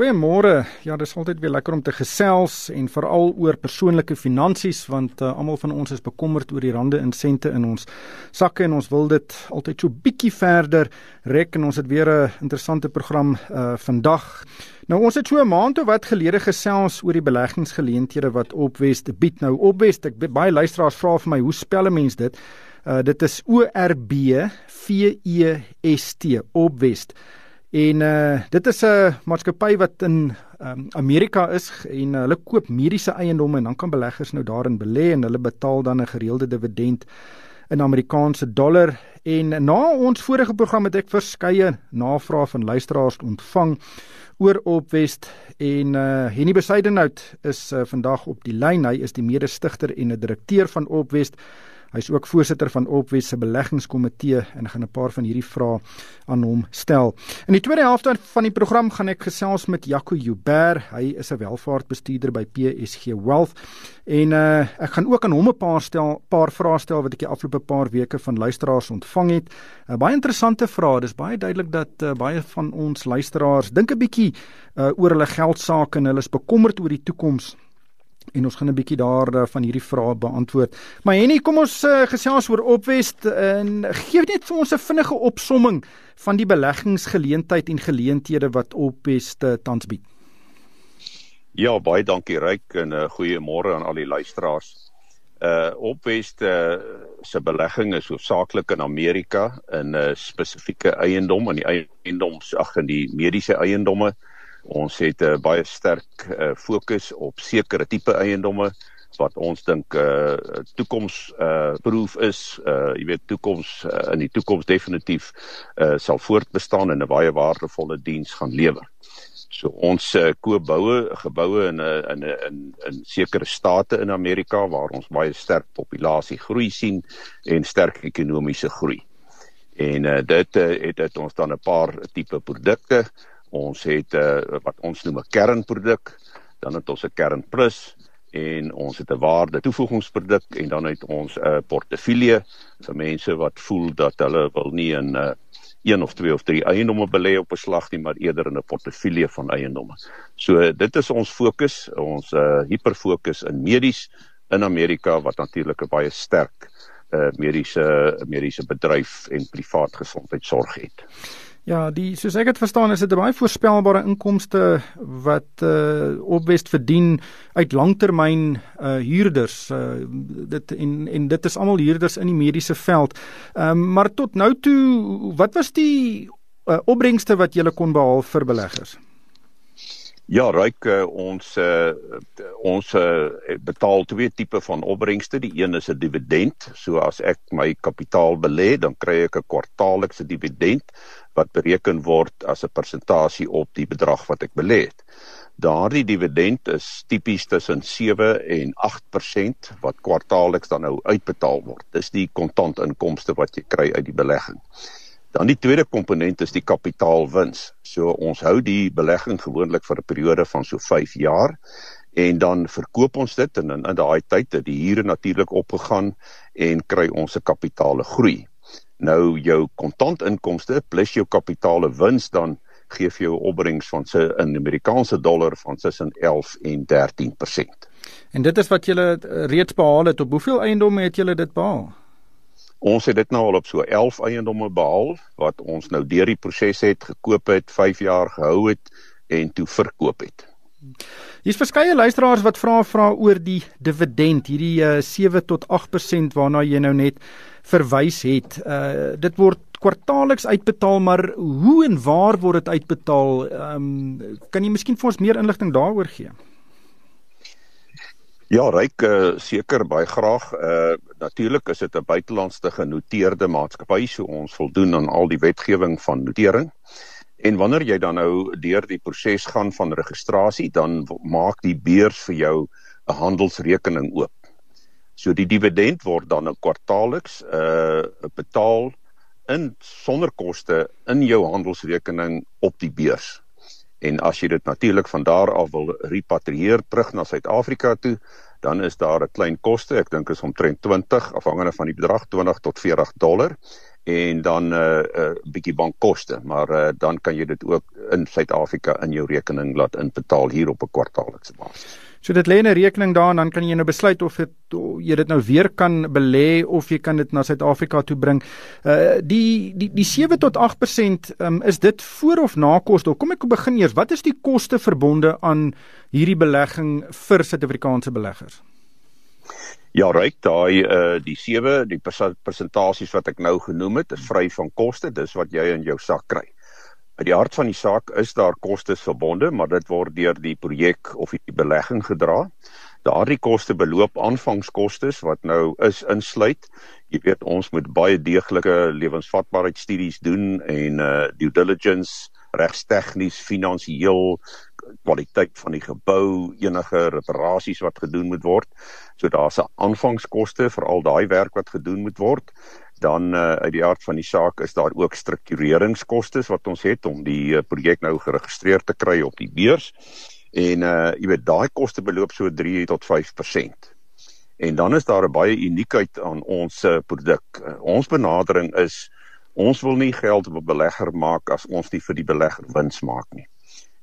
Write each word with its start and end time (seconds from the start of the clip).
Goeiemôre. 0.00 0.62
Ja, 0.80 0.94
dis 0.96 1.10
altyd 1.12 1.42
weer 1.42 1.50
lekker 1.52 1.74
om 1.76 1.82
te 1.84 1.92
gesels 1.92 2.70
en 2.72 2.86
veral 2.88 3.34
oor 3.36 3.58
persoonlike 3.60 4.14
finansies 4.16 4.78
want 4.88 5.20
uh, 5.20 5.34
almal 5.36 5.58
van 5.60 5.74
ons 5.74 5.90
is 5.92 6.00
bekommerd 6.00 6.54
oor 6.54 6.64
die 6.64 6.70
rande 6.72 6.96
en 6.96 7.10
sente 7.12 7.50
in 7.52 7.66
ons 7.68 7.84
sakke 8.32 8.64
en 8.64 8.78
ons 8.78 8.86
wil 8.88 9.10
dit 9.10 9.34
altyd 9.52 9.84
so 9.84 9.92
bietjie 10.06 10.30
verder 10.32 10.88
rek 11.28 11.58
en 11.60 11.66
ons 11.68 11.76
het 11.76 11.90
weer 11.90 12.08
'n 12.08 12.30
interessante 12.40 12.88
program 12.88 13.36
uh 13.50 13.76
vandag. 13.76 14.24
Nou 14.88 15.02
ons 15.04 15.14
het 15.20 15.28
so 15.28 15.36
'n 15.36 15.48
maand 15.48 15.78
of 15.78 15.86
wat 15.86 16.08
gelede 16.08 16.40
gesels 16.40 17.02
oor 17.04 17.12
die 17.12 17.28
beleggingsgeleenthede 17.28 18.30
wat 18.32 18.54
Opwest 18.54 19.12
bied. 19.18 19.40
Nou 19.40 19.58
Opwest, 19.58 20.06
ek 20.06 20.16
baie 20.32 20.50
luisteraars 20.50 20.96
vra 20.96 21.18
vir 21.18 21.28
my, 21.28 21.40
hoe 21.40 21.52
spel 21.52 21.86
'n 21.86 21.92
mens 21.92 22.16
dit? 22.16 22.38
Uh 22.86 23.02
dit 23.02 23.22
is 23.22 23.42
O 23.46 23.68
R 23.74 23.94
B 23.94 24.48
V 24.66 25.12
E 25.24 25.60
S 25.82 26.14
T 26.14 26.40
Opwest. 26.52 27.12
En 27.70 28.00
uh 28.02 28.42
dit 28.50 28.66
is 28.66 28.82
'n 28.82 29.14
maatskappy 29.24 29.76
wat 29.76 30.02
in 30.02 30.34
um, 30.58 30.86
Amerika 30.90 31.48
is 31.48 31.70
en 31.86 32.14
uh, 32.14 32.20
hulle 32.20 32.36
koop 32.36 32.68
mediese 32.68 33.10
eiendomme 33.10 33.58
en 33.58 33.64
dan 33.64 33.76
kan 33.76 33.90
beleggers 33.90 34.32
nou 34.32 34.44
daarin 34.44 34.78
belê 34.78 35.12
en 35.12 35.22
hulle 35.22 35.38
betaal 35.38 35.82
dan 35.82 36.00
'n 36.00 36.06
gereelde 36.06 36.46
dividend 36.46 37.04
in 37.68 37.82
Amerikaanse 37.82 38.52
dollar. 38.52 38.98
En 39.22 39.64
na 39.64 39.92
ons 39.92 40.22
vorige 40.22 40.54
program 40.54 40.84
het 40.84 40.94
ek 40.94 41.08
verskeie 41.08 41.78
navrae 41.90 42.46
van 42.46 42.64
luisteraars 42.64 43.16
ontvang 43.22 43.78
oor 44.38 44.60
Opwest 44.64 45.30
en 45.56 45.94
uh 45.94 46.26
Henny 46.26 46.52
Besidenhout 46.52 47.36
is 47.42 47.72
uh, 47.72 47.84
vandag 47.84 48.26
op 48.26 48.44
die 48.44 48.54
lyn. 48.54 48.84
Hy 48.84 48.94
is 48.94 49.12
die 49.12 49.24
mede-stigter 49.24 49.96
en 49.96 50.12
'n 50.12 50.20
direkteur 50.20 50.68
van 50.68 50.88
Opwest. 50.88 51.36
Hy's 51.90 52.06
ook 52.10 52.26
voorsitter 52.30 52.70
van 52.70 52.86
Opwes 52.86 53.28
se 53.28 53.36
beleggingskomitee 53.36 54.44
en 54.54 54.68
gaan 54.68 54.82
'n 54.82 54.88
paar 54.88 55.10
van 55.10 55.24
hierdie 55.24 55.44
vrae 55.44 55.80
aan 56.26 56.42
hom 56.42 56.66
stel. 56.70 57.14
In 57.46 57.52
die 57.52 57.60
tweede 57.60 57.82
helfte 57.82 58.14
van 58.32 58.42
die 58.42 58.52
program 58.52 58.90
gaan 58.90 59.08
ek 59.08 59.22
gesels 59.22 59.66
met 59.66 59.84
Jaco 59.84 60.14
Joubert. 60.14 60.82
Hy 60.90 61.14
is 61.18 61.32
'n 61.32 61.36
welvaartbestuurder 61.36 62.30
by 62.30 62.44
PSG 62.44 63.04
Wealth 63.24 63.58
en 64.06 64.32
uh, 64.32 64.60
ek 64.60 64.92
gaan 64.92 65.06
ook 65.06 65.24
aan 65.24 65.32
hom 65.32 65.48
'n 65.48 65.56
paar 65.56 65.80
stel 65.80 66.22
paar 66.28 66.52
vrae 66.52 66.78
stel 66.78 67.02
wat 67.02 67.12
ek 67.12 67.18
die 67.18 67.28
afgelope 67.28 67.58
paar 67.58 67.90
weke 67.90 68.18
van 68.18 68.36
luisteraars 68.36 68.90
ontvang 68.90 69.30
het. 69.30 69.50
uh, 69.88 69.96
Baie 69.96 70.14
interessante 70.14 70.66
vrae. 70.68 71.00
Dis 71.00 71.14
baie 71.14 71.38
duidelik 71.38 71.72
dat 71.72 72.02
uh, 72.02 72.12
baie 72.12 72.42
van 72.42 72.72
ons 72.72 73.04
luisteraars 73.04 73.70
dink 73.70 73.90
'n 73.90 73.98
bietjie 73.98 74.34
uh, 74.76 74.90
oor 74.96 75.10
hulle 75.10 75.26
geld 75.26 75.58
sake 75.58 75.98
en 75.98 76.04
hulle 76.04 76.18
is 76.18 76.28
bekommerd 76.28 76.80
oor 76.80 76.88
die 76.88 77.02
toekoms 77.02 77.56
en 78.32 78.44
ons 78.44 78.54
gaan 78.54 78.68
'n 78.68 78.74
bietjie 78.74 78.96
daar 78.96 79.34
uh, 79.34 79.46
van 79.46 79.62
hierdie 79.62 79.82
vrae 79.82 80.14
beantwoord. 80.14 80.76
Maar 81.04 81.14
Henny, 81.14 81.38
kom 81.38 81.58
ons 81.58 81.84
uh, 81.84 82.06
gesels 82.06 82.48
oor 82.48 82.60
Opwest 82.60 83.24
en 83.24 83.86
gee 83.90 84.22
net 84.22 84.44
vir 84.44 84.56
ons 84.56 84.72
'n 84.72 84.78
vinnige 84.78 85.14
opsomming 85.14 85.84
van 86.14 86.36
die 86.36 86.46
beleggingsgeleentheid 86.46 87.68
en 87.68 87.78
geleenthede 87.78 88.50
wat 88.50 88.74
Opwest 88.74 89.42
uh, 89.42 89.56
tans 89.62 89.86
bied. 89.86 90.04
Ja, 91.52 91.80
baie 91.80 92.04
dankie 92.04 92.38
Ryk 92.38 92.74
en 92.74 92.88
'n 92.88 92.92
uh, 92.92 93.08
goeiemôre 93.10 93.74
aan 93.74 93.82
al 93.82 93.94
die 93.94 94.06
luisteraars. 94.06 94.90
Uh 95.40 95.72
Opwest 95.76 96.42
uh, 96.42 96.76
se 97.22 97.40
belegging 97.40 97.94
is 97.94 98.08
hoofsaaklik 98.08 98.70
in 98.70 98.80
Amerika 98.80 99.58
in 99.72 99.90
'n 99.90 99.94
uh, 99.94 100.14
spesifieke 100.14 100.90
eiendom, 101.00 101.48
in 101.48 101.56
die 101.56 101.64
eiendoms 102.04 102.54
ag 102.54 102.76
in 102.76 102.86
die 102.86 103.08
mediese 103.14 103.56
eiendomme. 103.56 104.14
Ons 104.64 104.98
het 104.98 105.22
'n 105.22 105.24
uh, 105.24 105.38
baie 105.38 105.64
sterk 105.64 106.26
uh, 106.38 106.54
fokus 106.54 107.12
op 107.12 107.40
sekere 107.40 107.86
tipe 107.86 108.12
eiendomme 108.12 108.70
wat 109.18 109.36
ons 109.36 109.62
dink 109.64 109.94
'n 109.94 109.98
uh, 109.98 110.62
toekoms 110.74 111.32
uh 111.38 111.74
proof 111.82 112.16
is. 112.16 112.60
Uh 112.64 112.94
jy 112.96 113.04
weet 113.04 113.26
toekoms 113.26 113.84
uh, 113.84 114.12
in 114.12 114.18
die 114.18 114.30
toekoms 114.32 114.66
definitief 114.66 115.32
uh 115.76 115.98
sal 115.98 116.18
voortbestaan 116.18 116.90
en 116.90 117.02
'n 117.02 117.06
baie 117.08 117.32
waardevolle 117.32 117.98
diens 118.02 118.32
gaan 118.34 118.54
lewer. 118.54 118.86
So 119.50 119.68
ons 119.68 120.14
uh, 120.14 120.30
koop 120.40 120.66
boue, 120.66 121.08
geboue 121.22 121.66
in 121.68 121.80
'n 121.80 122.04
in 122.12 122.24
'n 122.24 122.36
in 122.48 122.74
in 122.86 123.00
sekere 123.04 123.44
state 123.44 124.00
in 124.00 124.10
Amerika 124.10 124.68
waar 124.68 124.90
ons 124.90 125.08
baie 125.08 125.32
sterk 125.32 125.66
populasie 125.72 126.38
groei 126.38 126.70
sien 126.70 127.02
en 127.44 127.64
sterk 127.64 128.04
ekonomiese 128.04 128.68
groei. 128.68 129.02
En 129.76 130.04
uh, 130.04 130.20
dit 130.22 130.56
uh, 130.56 130.68
het 130.86 130.96
dit 130.96 131.18
ons 131.18 131.34
dan 131.34 131.52
'n 131.52 131.58
paar 131.58 131.92
tipe 132.12 132.40
produkte 132.40 133.04
Ons 133.50 133.82
het 133.82 134.14
'n 134.14 134.16
uh, 134.16 134.38
eh, 134.38 134.60
wat 134.62 134.80
ons 134.80 135.02
noem 135.02 135.18
'n 135.18 135.30
kernproduk, 135.30 136.18
dan 136.60 136.74
het 136.74 136.88
ons 136.88 137.04
'n 137.04 137.14
kern 137.14 137.42
plus 137.48 137.96
en 138.30 138.72
ons 138.72 138.98
het 138.98 139.10
'n 139.10 139.18
waarde 139.18 139.60
toevoegingsproduk 139.60 140.44
en 140.56 140.68
dan 140.68 140.84
het 140.84 141.04
ons 141.04 141.36
'n 141.36 141.46
uh, 141.46 141.58
portefeulje 141.66 142.44
vir 142.80 142.96
mense 142.96 143.36
wat 143.36 143.60
voel 143.60 143.94
dat 143.94 144.14
hulle 144.18 144.50
wil 144.52 144.70
nie 144.70 144.92
in 144.92 145.12
'n 145.12 145.16
uh, 145.16 145.32
een 145.82 146.02
of 146.02 146.12
twee 146.14 146.32
of 146.32 146.42
drie 146.42 146.64
eiendomme 146.64 147.06
belê 147.08 147.38
op 147.38 147.52
'n 147.52 147.56
slag 147.56 147.90
nie, 147.90 148.00
maar 148.00 148.14
eerder 148.16 148.46
in 148.46 148.56
'n 148.56 148.62
portefeulje 148.66 149.28
van 149.28 149.50
eiendomme. 149.50 149.94
So 150.34 150.72
dit 150.72 150.96
is 150.96 151.10
ons 151.10 151.30
fokus, 151.30 151.90
ons 151.94 152.32
uh, 152.32 152.62
hiperfokus 152.68 153.42
in 153.42 153.62
medies 153.62 154.10
in 154.50 154.64
Amerika 154.64 155.20
wat 155.20 155.36
natuurlik 155.36 155.82
'n 155.82 155.88
baie 155.88 156.10
sterk 156.10 156.70
uh, 157.10 157.28
mediese 157.36 158.16
mediese 158.26 158.66
bedryf 158.66 159.26
en 159.28 159.48
privaat 159.50 159.96
gesondheidsorg 159.96 160.74
het. 160.74 161.04
Ja, 161.70 161.84
die 161.94 162.16
soos 162.18 162.34
ek 162.34 162.48
dit 162.48 162.58
verstaan 162.58 162.90
is 162.90 163.02
dit 163.04 163.12
'n 163.12 163.20
baie 163.20 163.36
voorspelbare 163.36 164.02
inkomste 164.02 164.82
wat 165.26 165.62
uh 165.62 166.18
opwest 166.18 166.68
verdien 166.68 167.20
uit 167.54 167.72
langtermyn 167.72 168.58
uh 168.80 168.98
huurders. 168.98 169.70
Uh 169.70 170.02
dit 170.54 170.72
en 170.72 171.06
en 171.08 171.28
dit 171.28 171.44
is 171.44 171.56
almal 171.56 171.78
huurders 171.78 172.16
in 172.16 172.26
die 172.26 172.34
mediese 172.34 172.74
veld. 172.74 173.14
Ehm 173.54 173.70
um, 173.70 173.92
maar 173.92 174.10
tot 174.14 174.34
nou 174.34 174.54
toe, 174.60 175.34
wat 175.36 175.54
was 175.54 175.70
die 175.72 176.26
uh, 176.66 176.78
opbrengste 176.84 177.36
wat 177.36 177.54
jy 177.54 177.70
kon 177.70 177.92
behaal 177.92 178.22
vir 178.22 178.44
beleggers? 178.44 178.98
Ja, 180.30 180.44
ryk 180.54 180.86
uh, 180.86 181.06
ons 181.10 181.56
uh, 181.58 181.90
ons 182.62 182.92
uh, 182.94 183.30
betaal 183.66 184.04
twee 184.06 184.30
tipe 184.30 184.60
van 184.62 184.84
opbrengste. 184.86 185.40
Die 185.42 185.50
een 185.58 185.74
is 185.74 185.88
'n 185.90 185.98
dividend. 185.98 186.70
So 186.74 186.98
as 186.98 187.18
ek 187.20 187.38
my 187.50 187.74
kapitaal 187.80 188.38
belê, 188.38 188.78
dan 188.78 188.94
kry 188.98 189.24
ek 189.26 189.36
'n 189.36 189.46
kwartaallikse 189.46 190.26
dividend 190.26 190.86
wat 191.40 191.52
bereken 191.56 192.02
word 192.06 192.46
as 192.52 192.64
'n 192.64 192.74
persentasie 192.78 193.48
op 193.50 193.68
die 193.74 193.86
bedrag 193.86 194.26
wat 194.28 194.42
ek 194.46 194.54
belê 194.54 194.80
het. 194.86 195.04
Daardie 195.60 196.04
dividend 196.04 196.68
is 196.72 197.04
tipies 197.08 197.44
tussen 197.46 197.82
7 197.82 198.40
en 198.58 198.72
8% 198.88 199.72
wat 199.82 200.00
kwartaalliks 200.00 200.68
dan 200.72 200.86
nou 200.86 201.00
uitbetaal 201.02 201.60
word. 201.66 201.84
Dis 201.92 202.10
die 202.10 202.30
kontantinkomste 202.32 203.34
wat 203.36 203.56
jy 203.56 203.64
kry 203.68 203.90
uit 203.92 204.04
die 204.04 204.16
belegging. 204.22 204.60
Dan 205.36 205.46
die 205.46 205.58
tweede 205.58 205.84
komponent 205.84 206.40
is 206.40 206.54
die 206.56 206.64
kapitaalwins. 206.64 207.72
So 207.82 208.10
ons 208.10 208.40
hou 208.40 208.60
die 208.64 208.90
belegging 208.90 209.38
gewoonlik 209.42 209.84
vir 209.84 209.98
'n 209.98 210.08
periode 210.12 210.44
van 210.44 210.64
so 210.64 210.78
5 210.78 211.14
jaar 211.14 211.58
en 212.14 212.38
dan 212.38 212.68
verkoop 212.68 213.16
ons 213.16 213.34
dit 213.34 213.58
en 213.58 213.70
in, 213.70 213.84
in 213.84 213.94
daai 213.94 214.20
tyd 214.26 214.52
het 214.52 214.64
die 214.64 214.80
huur 214.86 215.04
natuurlik 215.04 215.52
opgegaan 215.52 216.14
en 216.54 216.86
kry 216.86 217.08
ons 217.08 217.32
se 217.32 217.40
kapitaale 217.40 218.02
groei. 218.02 218.49
Nou 219.00 219.38
jou 219.40 219.66
kontantinkomste 219.80 220.82
plus 220.92 221.14
jou 221.16 221.24
kapitaale 221.28 221.88
wins 221.96 222.28
dan 222.30 222.58
gee 222.90 223.10
vir 223.10 223.26
jou 223.28 223.38
opbrengs 223.50 223.88
van 223.88 224.04
se 224.04 224.26
in 224.42 224.56
Amerikaanse 224.58 225.20
dollar 225.20 225.56
van 225.56 225.76
tussen 225.76 226.10
11 226.20 226.56
en 226.62 226.84
13%. 226.92 227.88
En 228.30 228.42
dit 228.42 228.58
is 228.58 228.68
wat 228.68 228.86
jy 228.86 228.96
reeds 229.52 229.74
behaal 229.74 230.10
het. 230.10 230.20
Op 230.20 230.30
hoeveel 230.30 230.62
eiendomme 230.66 231.06
het 231.06 231.16
jy 231.16 231.34
dit 231.34 231.52
behaal? 231.52 231.90
Ons 232.80 233.06
het 233.10 233.16
dit 233.16 233.30
nou 233.30 233.42
al 233.50 233.58
op 233.60 233.66
so 233.68 233.84
11 233.84 234.20
eiendomme 234.24 234.70
behaal 234.72 235.16
wat 235.40 235.60
ons 235.60 235.90
nou 235.92 236.00
deur 236.06 236.26
die 236.26 236.38
proses 236.40 236.80
het 236.80 237.04
gekoop 237.04 237.52
het, 237.52 237.70
5 237.70 238.00
jaar 238.00 238.30
gehou 238.32 238.70
het 238.70 238.92
en 239.28 239.52
toe 239.52 239.66
verkoop 239.66 240.24
het. 240.24 240.46
Hier's 241.44 241.60
verskeie 241.60 241.94
luisteraars 241.94 242.40
wat 242.44 242.58
vra 242.58 242.80
vra 242.88 243.10
oor 243.12 243.36
die 243.36 243.60
dividend, 243.78 244.48
hierdie 244.48 244.80
uh, 244.80 244.96
eh, 244.96 245.04
7 245.04 245.44
tot 245.44 245.66
8% 245.68 246.36
waarna 246.36 246.64
jy 246.64 246.80
nou 246.80 246.94
net 246.96 247.20
verwys 247.62 248.22
het. 248.22 248.60
Uh 248.66 249.16
dit 249.20 249.36
word 249.36 249.60
kwartaalliks 249.80 250.46
uitbetaal, 250.46 251.00
maar 251.00 251.32
hoe 251.36 251.84
en 251.84 251.96
waar 252.02 252.38
word 252.38 252.64
dit 252.64 252.68
uitbetaal? 252.68 253.48
Ehm 253.48 253.74
um, 253.74 254.38
kan 254.50 254.64
jy 254.64 254.70
miskien 254.70 254.96
vir 254.96 255.10
ons 255.10 255.20
meer 255.20 255.40
inligting 255.40 255.72
daaroor 255.72 256.08
gee? 256.08 256.30
Ja, 258.50 258.64
ryk 258.74 259.02
uh, 259.06 259.38
seker 259.38 259.84
baie 259.86 260.06
graag. 260.10 260.50
Uh 260.58 260.96
natuurlik 261.20 261.68
is 261.68 261.78
dit 261.78 261.96
'n 261.96 262.04
buitelandse 262.04 262.70
genoteerde 262.70 263.48
maatskappy, 263.48 264.06
so 264.06 264.24
ons 264.24 264.54
voldoen 264.54 264.94
aan 264.94 265.08
al 265.08 265.28
die 265.28 265.38
wetgewing 265.38 266.00
van 266.00 266.24
notering. 266.24 266.70
En 267.36 267.56
wanneer 267.56 267.82
jy 267.82 267.98
dan 267.98 268.14
nou 268.14 268.56
deur 268.60 268.86
die 268.86 268.98
proses 268.98 269.46
gaan 269.46 269.72
van 269.72 269.92
registrasie, 269.92 270.70
dan 270.70 271.06
maak 271.22 271.62
die 271.62 271.76
beurs 271.76 272.18
vir 272.28 272.34
jou 272.34 272.66
'n 273.08 273.14
handelsrekening 273.14 274.12
oop. 274.12 274.39
So 275.20 275.34
die 275.36 275.44
dividend 275.48 276.04
word 276.08 276.30
dan 276.32 276.48
nou 276.48 276.56
kwartaalliks 276.64 277.42
uh 277.44 278.08
betaal 278.38 278.88
in 279.52 279.74
sonder 279.84 280.30
koste 280.32 280.86
in 281.12 281.24
jou 281.26 281.42
handelsrekening 281.52 282.40
op 282.64 282.76
die 282.80 282.90
beurs. 282.90 283.40
En 284.00 284.20
as 284.24 284.40
jy 284.40 284.48
dit 284.54 284.64
natuurlik 284.64 285.10
van 285.12 285.26
daar 285.28 285.52
af 285.52 285.74
wil 285.74 285.92
repatrieer 286.08 286.80
terug 286.88 287.12
na 287.12 287.26
Suid-Afrika 287.28 287.94
toe, 288.00 288.16
dan 288.64 288.80
is 288.84 288.96
daar 288.96 289.20
'n 289.20 289.32
klein 289.32 289.58
koste, 289.60 289.98
ek 289.98 290.10
dink 290.10 290.30
is 290.30 290.40
omtrent 290.40 290.80
20 290.82 291.32
afhangende 291.34 291.72
van 291.72 291.86
die 291.86 291.94
bedrag 291.94 292.24
20 292.28 292.58
tot 292.58 292.78
40 292.78 293.12
dollar 293.16 293.56
en 294.04 294.42
dan 294.42 294.68
'n 294.68 294.72
uh, 294.72 295.02
uh, 295.02 295.34
bietjie 295.44 295.74
bankkoste, 295.74 296.40
maar 296.44 296.70
uh, 296.70 296.88
dan 296.96 297.20
kan 297.20 297.36
jy 297.36 297.44
dit 297.44 297.64
ook 297.64 297.84
in 298.10 298.26
Suid-Afrika 298.26 299.02
in 299.02 299.12
jou 299.12 299.26
rekening 299.26 299.76
laat 299.76 299.96
inbetaal 299.96 300.48
hier 300.48 300.68
op 300.68 300.82
'n 300.82 300.90
kwartaallikse 300.90 301.52
basis. 301.56 302.09
So 302.20 302.34
dit 302.36 302.46
lê 302.46 302.60
'n 302.60 302.74
rekening 302.76 303.14
daar 303.14 303.30
en 303.30 303.36
dan 303.36 303.50
kan 303.50 303.68
jy 303.68 303.74
nou 303.74 303.84
besluit 303.84 304.22
of 304.22 304.36
dit 304.36 304.50
jy 305.00 305.14
dit 305.16 305.28
nou 305.28 305.40
weer 305.40 305.68
kan 305.68 306.12
belê 306.12 306.64
of 306.66 306.88
jy 306.90 306.98
kan 306.98 307.16
dit 307.16 307.32
na 307.32 307.42
Suid-Afrika 307.42 308.02
toe 308.02 308.16
bring. 308.16 308.42
Uh 308.84 309.20
die 309.22 309.72
die 309.74 309.90
die 309.94 310.04
7 310.04 310.38
tot 310.38 310.56
8% 310.56 311.30
um, 311.38 311.62
is 311.62 311.78
dit 311.78 312.02
voor 312.02 312.42
of 312.42 312.56
na 312.56 312.78
koste? 312.78 313.14
Kom 313.14 313.32
ek 313.32 313.48
begin 313.48 313.78
eers. 313.78 313.92
Wat 313.92 314.10
is 314.10 314.22
die 314.22 314.36
koste 314.42 314.78
verbonde 314.78 315.38
aan 315.40 315.72
hierdie 316.12 316.36
belegging 316.36 317.04
vir 317.10 317.44
Suid-Afrikaanse 317.44 318.10
beleggers? 318.10 318.62
Ja, 319.92 320.10
ryk 320.10 320.36
daai 320.40 320.84
uh 320.84 321.18
die 321.24 321.36
7, 321.36 321.88
die 321.88 321.98
persentasies 322.44 323.10
wat 323.12 323.28
ek 323.28 323.38
nou 323.38 323.58
genoem 323.58 323.96
het, 323.96 324.12
is 324.12 324.26
vry 324.28 324.48
van 324.50 324.70
koste. 324.74 325.10
Dis 325.10 325.32
wat 325.34 325.50
jy 325.52 325.72
in 325.74 325.82
jou 325.82 325.98
sak 325.98 326.28
kry. 326.28 326.44
By 327.20 327.26
die 327.28 327.34
hart 327.36 327.52
van 327.52 327.68
die 327.68 327.76
saak 327.76 328.08
is 328.16 328.30
daar 328.32 328.54
kostes 328.64 329.02
verbonde, 329.04 329.50
maar 329.52 329.68
dit 329.68 329.90
word 329.92 330.14
deur 330.16 330.38
die 330.40 330.54
projek 330.56 331.10
of 331.20 331.34
die 331.34 331.52
belegging 331.52 332.00
gedra. 332.06 332.46
Daardie 333.04 333.36
koste 333.36 333.76
beloop 333.76 334.16
aanvangskoste 334.16 335.12
wat 335.28 335.44
nou 335.44 335.74
is 335.84 336.00
insluit. 336.08 336.70
Jy 337.12 337.20
weet 337.26 337.44
ons 337.44 337.68
moet 337.76 337.92
baie 337.92 338.16
deeglike 338.16 338.78
lewensvatbaarheidstudies 338.96 340.22
doen 340.24 340.62
en 340.64 341.04
uh 341.04 341.28
due 341.36 341.52
diligence 341.52 342.32
regstegnies, 342.56 343.36
finansiëel 343.36 344.40
kwaliteit 345.04 345.52
van 345.60 345.76
die 345.76 345.84
gebou, 345.84 346.56
enige 346.56 347.04
reparasies 347.12 347.84
wat 347.84 348.00
gedoen 348.00 348.32
moet 348.32 348.48
word. 348.48 348.68
So 349.20 349.28
daar's 349.28 349.60
'n 349.60 349.68
aanvangskoste 349.76 350.70
vir 350.70 350.88
al 350.88 351.02
daai 351.02 351.26
werk 351.28 351.52
wat 351.54 351.68
gedoen 351.68 352.00
moet 352.00 352.18
word 352.18 352.48
dan 353.00 353.34
uh, 353.34 353.52
uit 353.64 353.72
die 353.72 353.84
aard 353.84 354.04
van 354.04 354.18
die 354.20 354.26
saak 354.26 354.60
is 354.60 354.74
daar 354.76 354.92
ook 354.94 355.14
struktureringskoste 355.14 356.42
wat 356.48 356.66
ons 356.66 356.82
het 356.82 357.06
om 357.06 357.22
die 357.24 357.56
uh, 357.56 357.62
projek 357.66 358.00
nou 358.04 358.18
geregistreer 358.18 358.84
te 358.84 358.94
kry 358.94 359.20
op 359.26 359.36
die 359.40 359.50
beurs. 359.52 359.92
En 360.50 360.82
uh 360.82 361.12
jy 361.14 361.28
weet 361.30 361.46
daai 361.46 361.68
koste 361.72 362.02
beloop 362.02 362.32
so 362.34 362.50
3 362.50 362.86
tot 362.90 363.06
5%. 363.06 363.90
En 364.60 364.74
dan 364.74 364.94
is 364.94 365.04
daar 365.04 365.24
'n 365.28 365.32
baie 365.32 365.56
uniekheid 365.56 366.20
aan 366.20 366.42
ons 366.42 366.84
uh, 366.84 366.98
produk. 367.06 367.42
Uh, 367.62 367.80
ons 367.82 368.06
benadering 368.06 368.74
is 368.76 369.10
ons 369.54 369.80
wil 369.80 369.96
nie 369.96 370.12
geld 370.12 370.46
op 370.46 370.56
'n 370.56 370.64
belegger 370.64 371.12
maak 371.12 371.50
as 371.50 371.66
ons 371.66 371.90
nie 371.90 372.00
vir 372.00 372.14
die 372.14 372.24
belegger 372.24 372.64
wins 372.74 373.00
maak 373.00 373.26
nie. 373.30 373.48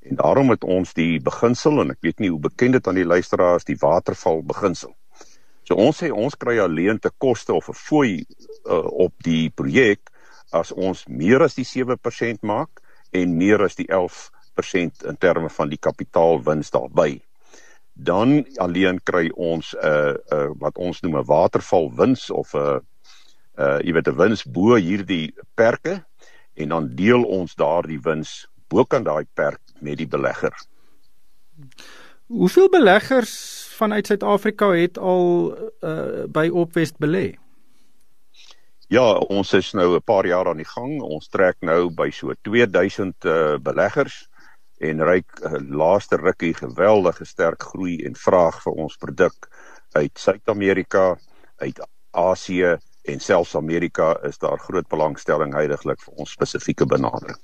En 0.00 0.16
daarom 0.16 0.50
het 0.50 0.64
ons 0.64 0.92
die 0.92 1.20
beginsel 1.20 1.80
en 1.80 1.90
ek 1.90 2.00
weet 2.00 2.18
nie 2.18 2.30
hoe 2.30 2.40
bekend 2.40 2.72
dit 2.72 2.86
aan 2.86 2.94
die 2.94 3.04
luisteraars 3.04 3.64
die 3.64 3.78
waterval 3.80 4.42
beginsel. 4.42 4.96
So 5.68 5.76
ons 5.76 5.98
sê 6.00 6.08
ons 6.08 6.32
kry 6.40 6.56
alleen 6.62 6.96
te 6.96 7.10
koste 7.20 7.52
of 7.52 7.68
'n 7.68 7.76
fooi 7.76 8.12
uh, 8.64 8.88
op 9.04 9.12
die 9.20 9.50
projek 9.50 10.08
as 10.56 10.72
ons 10.72 11.04
meer 11.08 11.44
as 11.44 11.58
die 11.60 11.66
7% 11.68 12.40
maak 12.40 12.80
en 13.12 13.36
meer 13.36 13.60
as 13.62 13.76
die 13.76 13.88
11% 13.92 15.04
in 15.10 15.18
terme 15.20 15.50
van 15.52 15.68
die 15.68 15.76
kapitaalwins 15.76 16.72
daarbey. 16.72 17.20
Dan 17.92 18.46
alleen 18.56 19.00
kry 19.04 19.28
ons 19.36 19.74
'n 19.74 19.84
uh, 19.84 20.14
uh, 20.32 20.48
wat 20.56 20.78
ons 20.78 21.02
noem 21.02 21.20
'n 21.20 21.28
watervalwins 21.28 22.30
of 22.30 22.54
'n 22.54 22.58
uh, 22.58 22.80
uh, 23.58 23.78
jy 23.84 23.92
weet 23.92 24.08
'n 24.08 24.16
wins 24.16 24.44
bo 24.44 24.74
hierdie 24.74 25.34
perke 25.54 26.00
en 26.56 26.68
dan 26.68 26.94
deel 26.96 27.22
ons 27.22 27.54
daardie 27.54 28.00
wins 28.00 28.48
bokant 28.68 29.04
daai 29.04 29.26
perk 29.34 29.60
met 29.80 29.98
die 29.98 30.08
belegger. 30.08 30.54
Hoeveel 32.26 32.68
beleggers 32.68 33.57
vanuit 33.78 34.06
Suid-Afrika 34.06 34.70
het 34.74 34.98
al 34.98 35.54
uh, 35.80 36.24
by 36.26 36.48
Opwest 36.52 36.98
belê? 37.02 37.36
Ja, 38.88 39.04
ons 39.28 39.52
is 39.52 39.72
nou 39.76 39.94
'n 39.94 40.02
paar 40.02 40.26
jaar 40.26 40.48
aan 40.48 40.56
die 40.62 40.68
gang. 40.68 41.00
Ons 41.02 41.28
trek 41.28 41.56
nou 41.60 41.90
by 41.90 42.10
so 42.10 42.32
2000 42.42 43.24
uh, 43.24 43.56
beleggers 43.60 44.28
en 44.80 45.02
ryk 45.04 45.40
uh, 45.42 45.60
laaste 45.60 46.16
rukkie 46.16 46.54
geweldige 46.54 47.24
sterk 47.24 47.62
groei 47.62 47.98
en 48.06 48.14
vraag 48.16 48.62
vir 48.62 48.72
ons 48.72 48.96
produk 48.96 49.48
uit 49.92 50.18
Suid-Amerika, 50.18 51.16
uit 51.56 51.80
Asië 52.10 52.76
en 53.04 53.20
selfs 53.20 53.54
Amerika 53.56 54.16
is 54.22 54.38
daar 54.38 54.58
groot 54.58 54.88
belangstelling 54.88 55.54
heidaglik 55.54 56.00
vir 56.00 56.14
ons 56.14 56.32
spesifieke 56.32 56.86
benadering. 56.86 57.38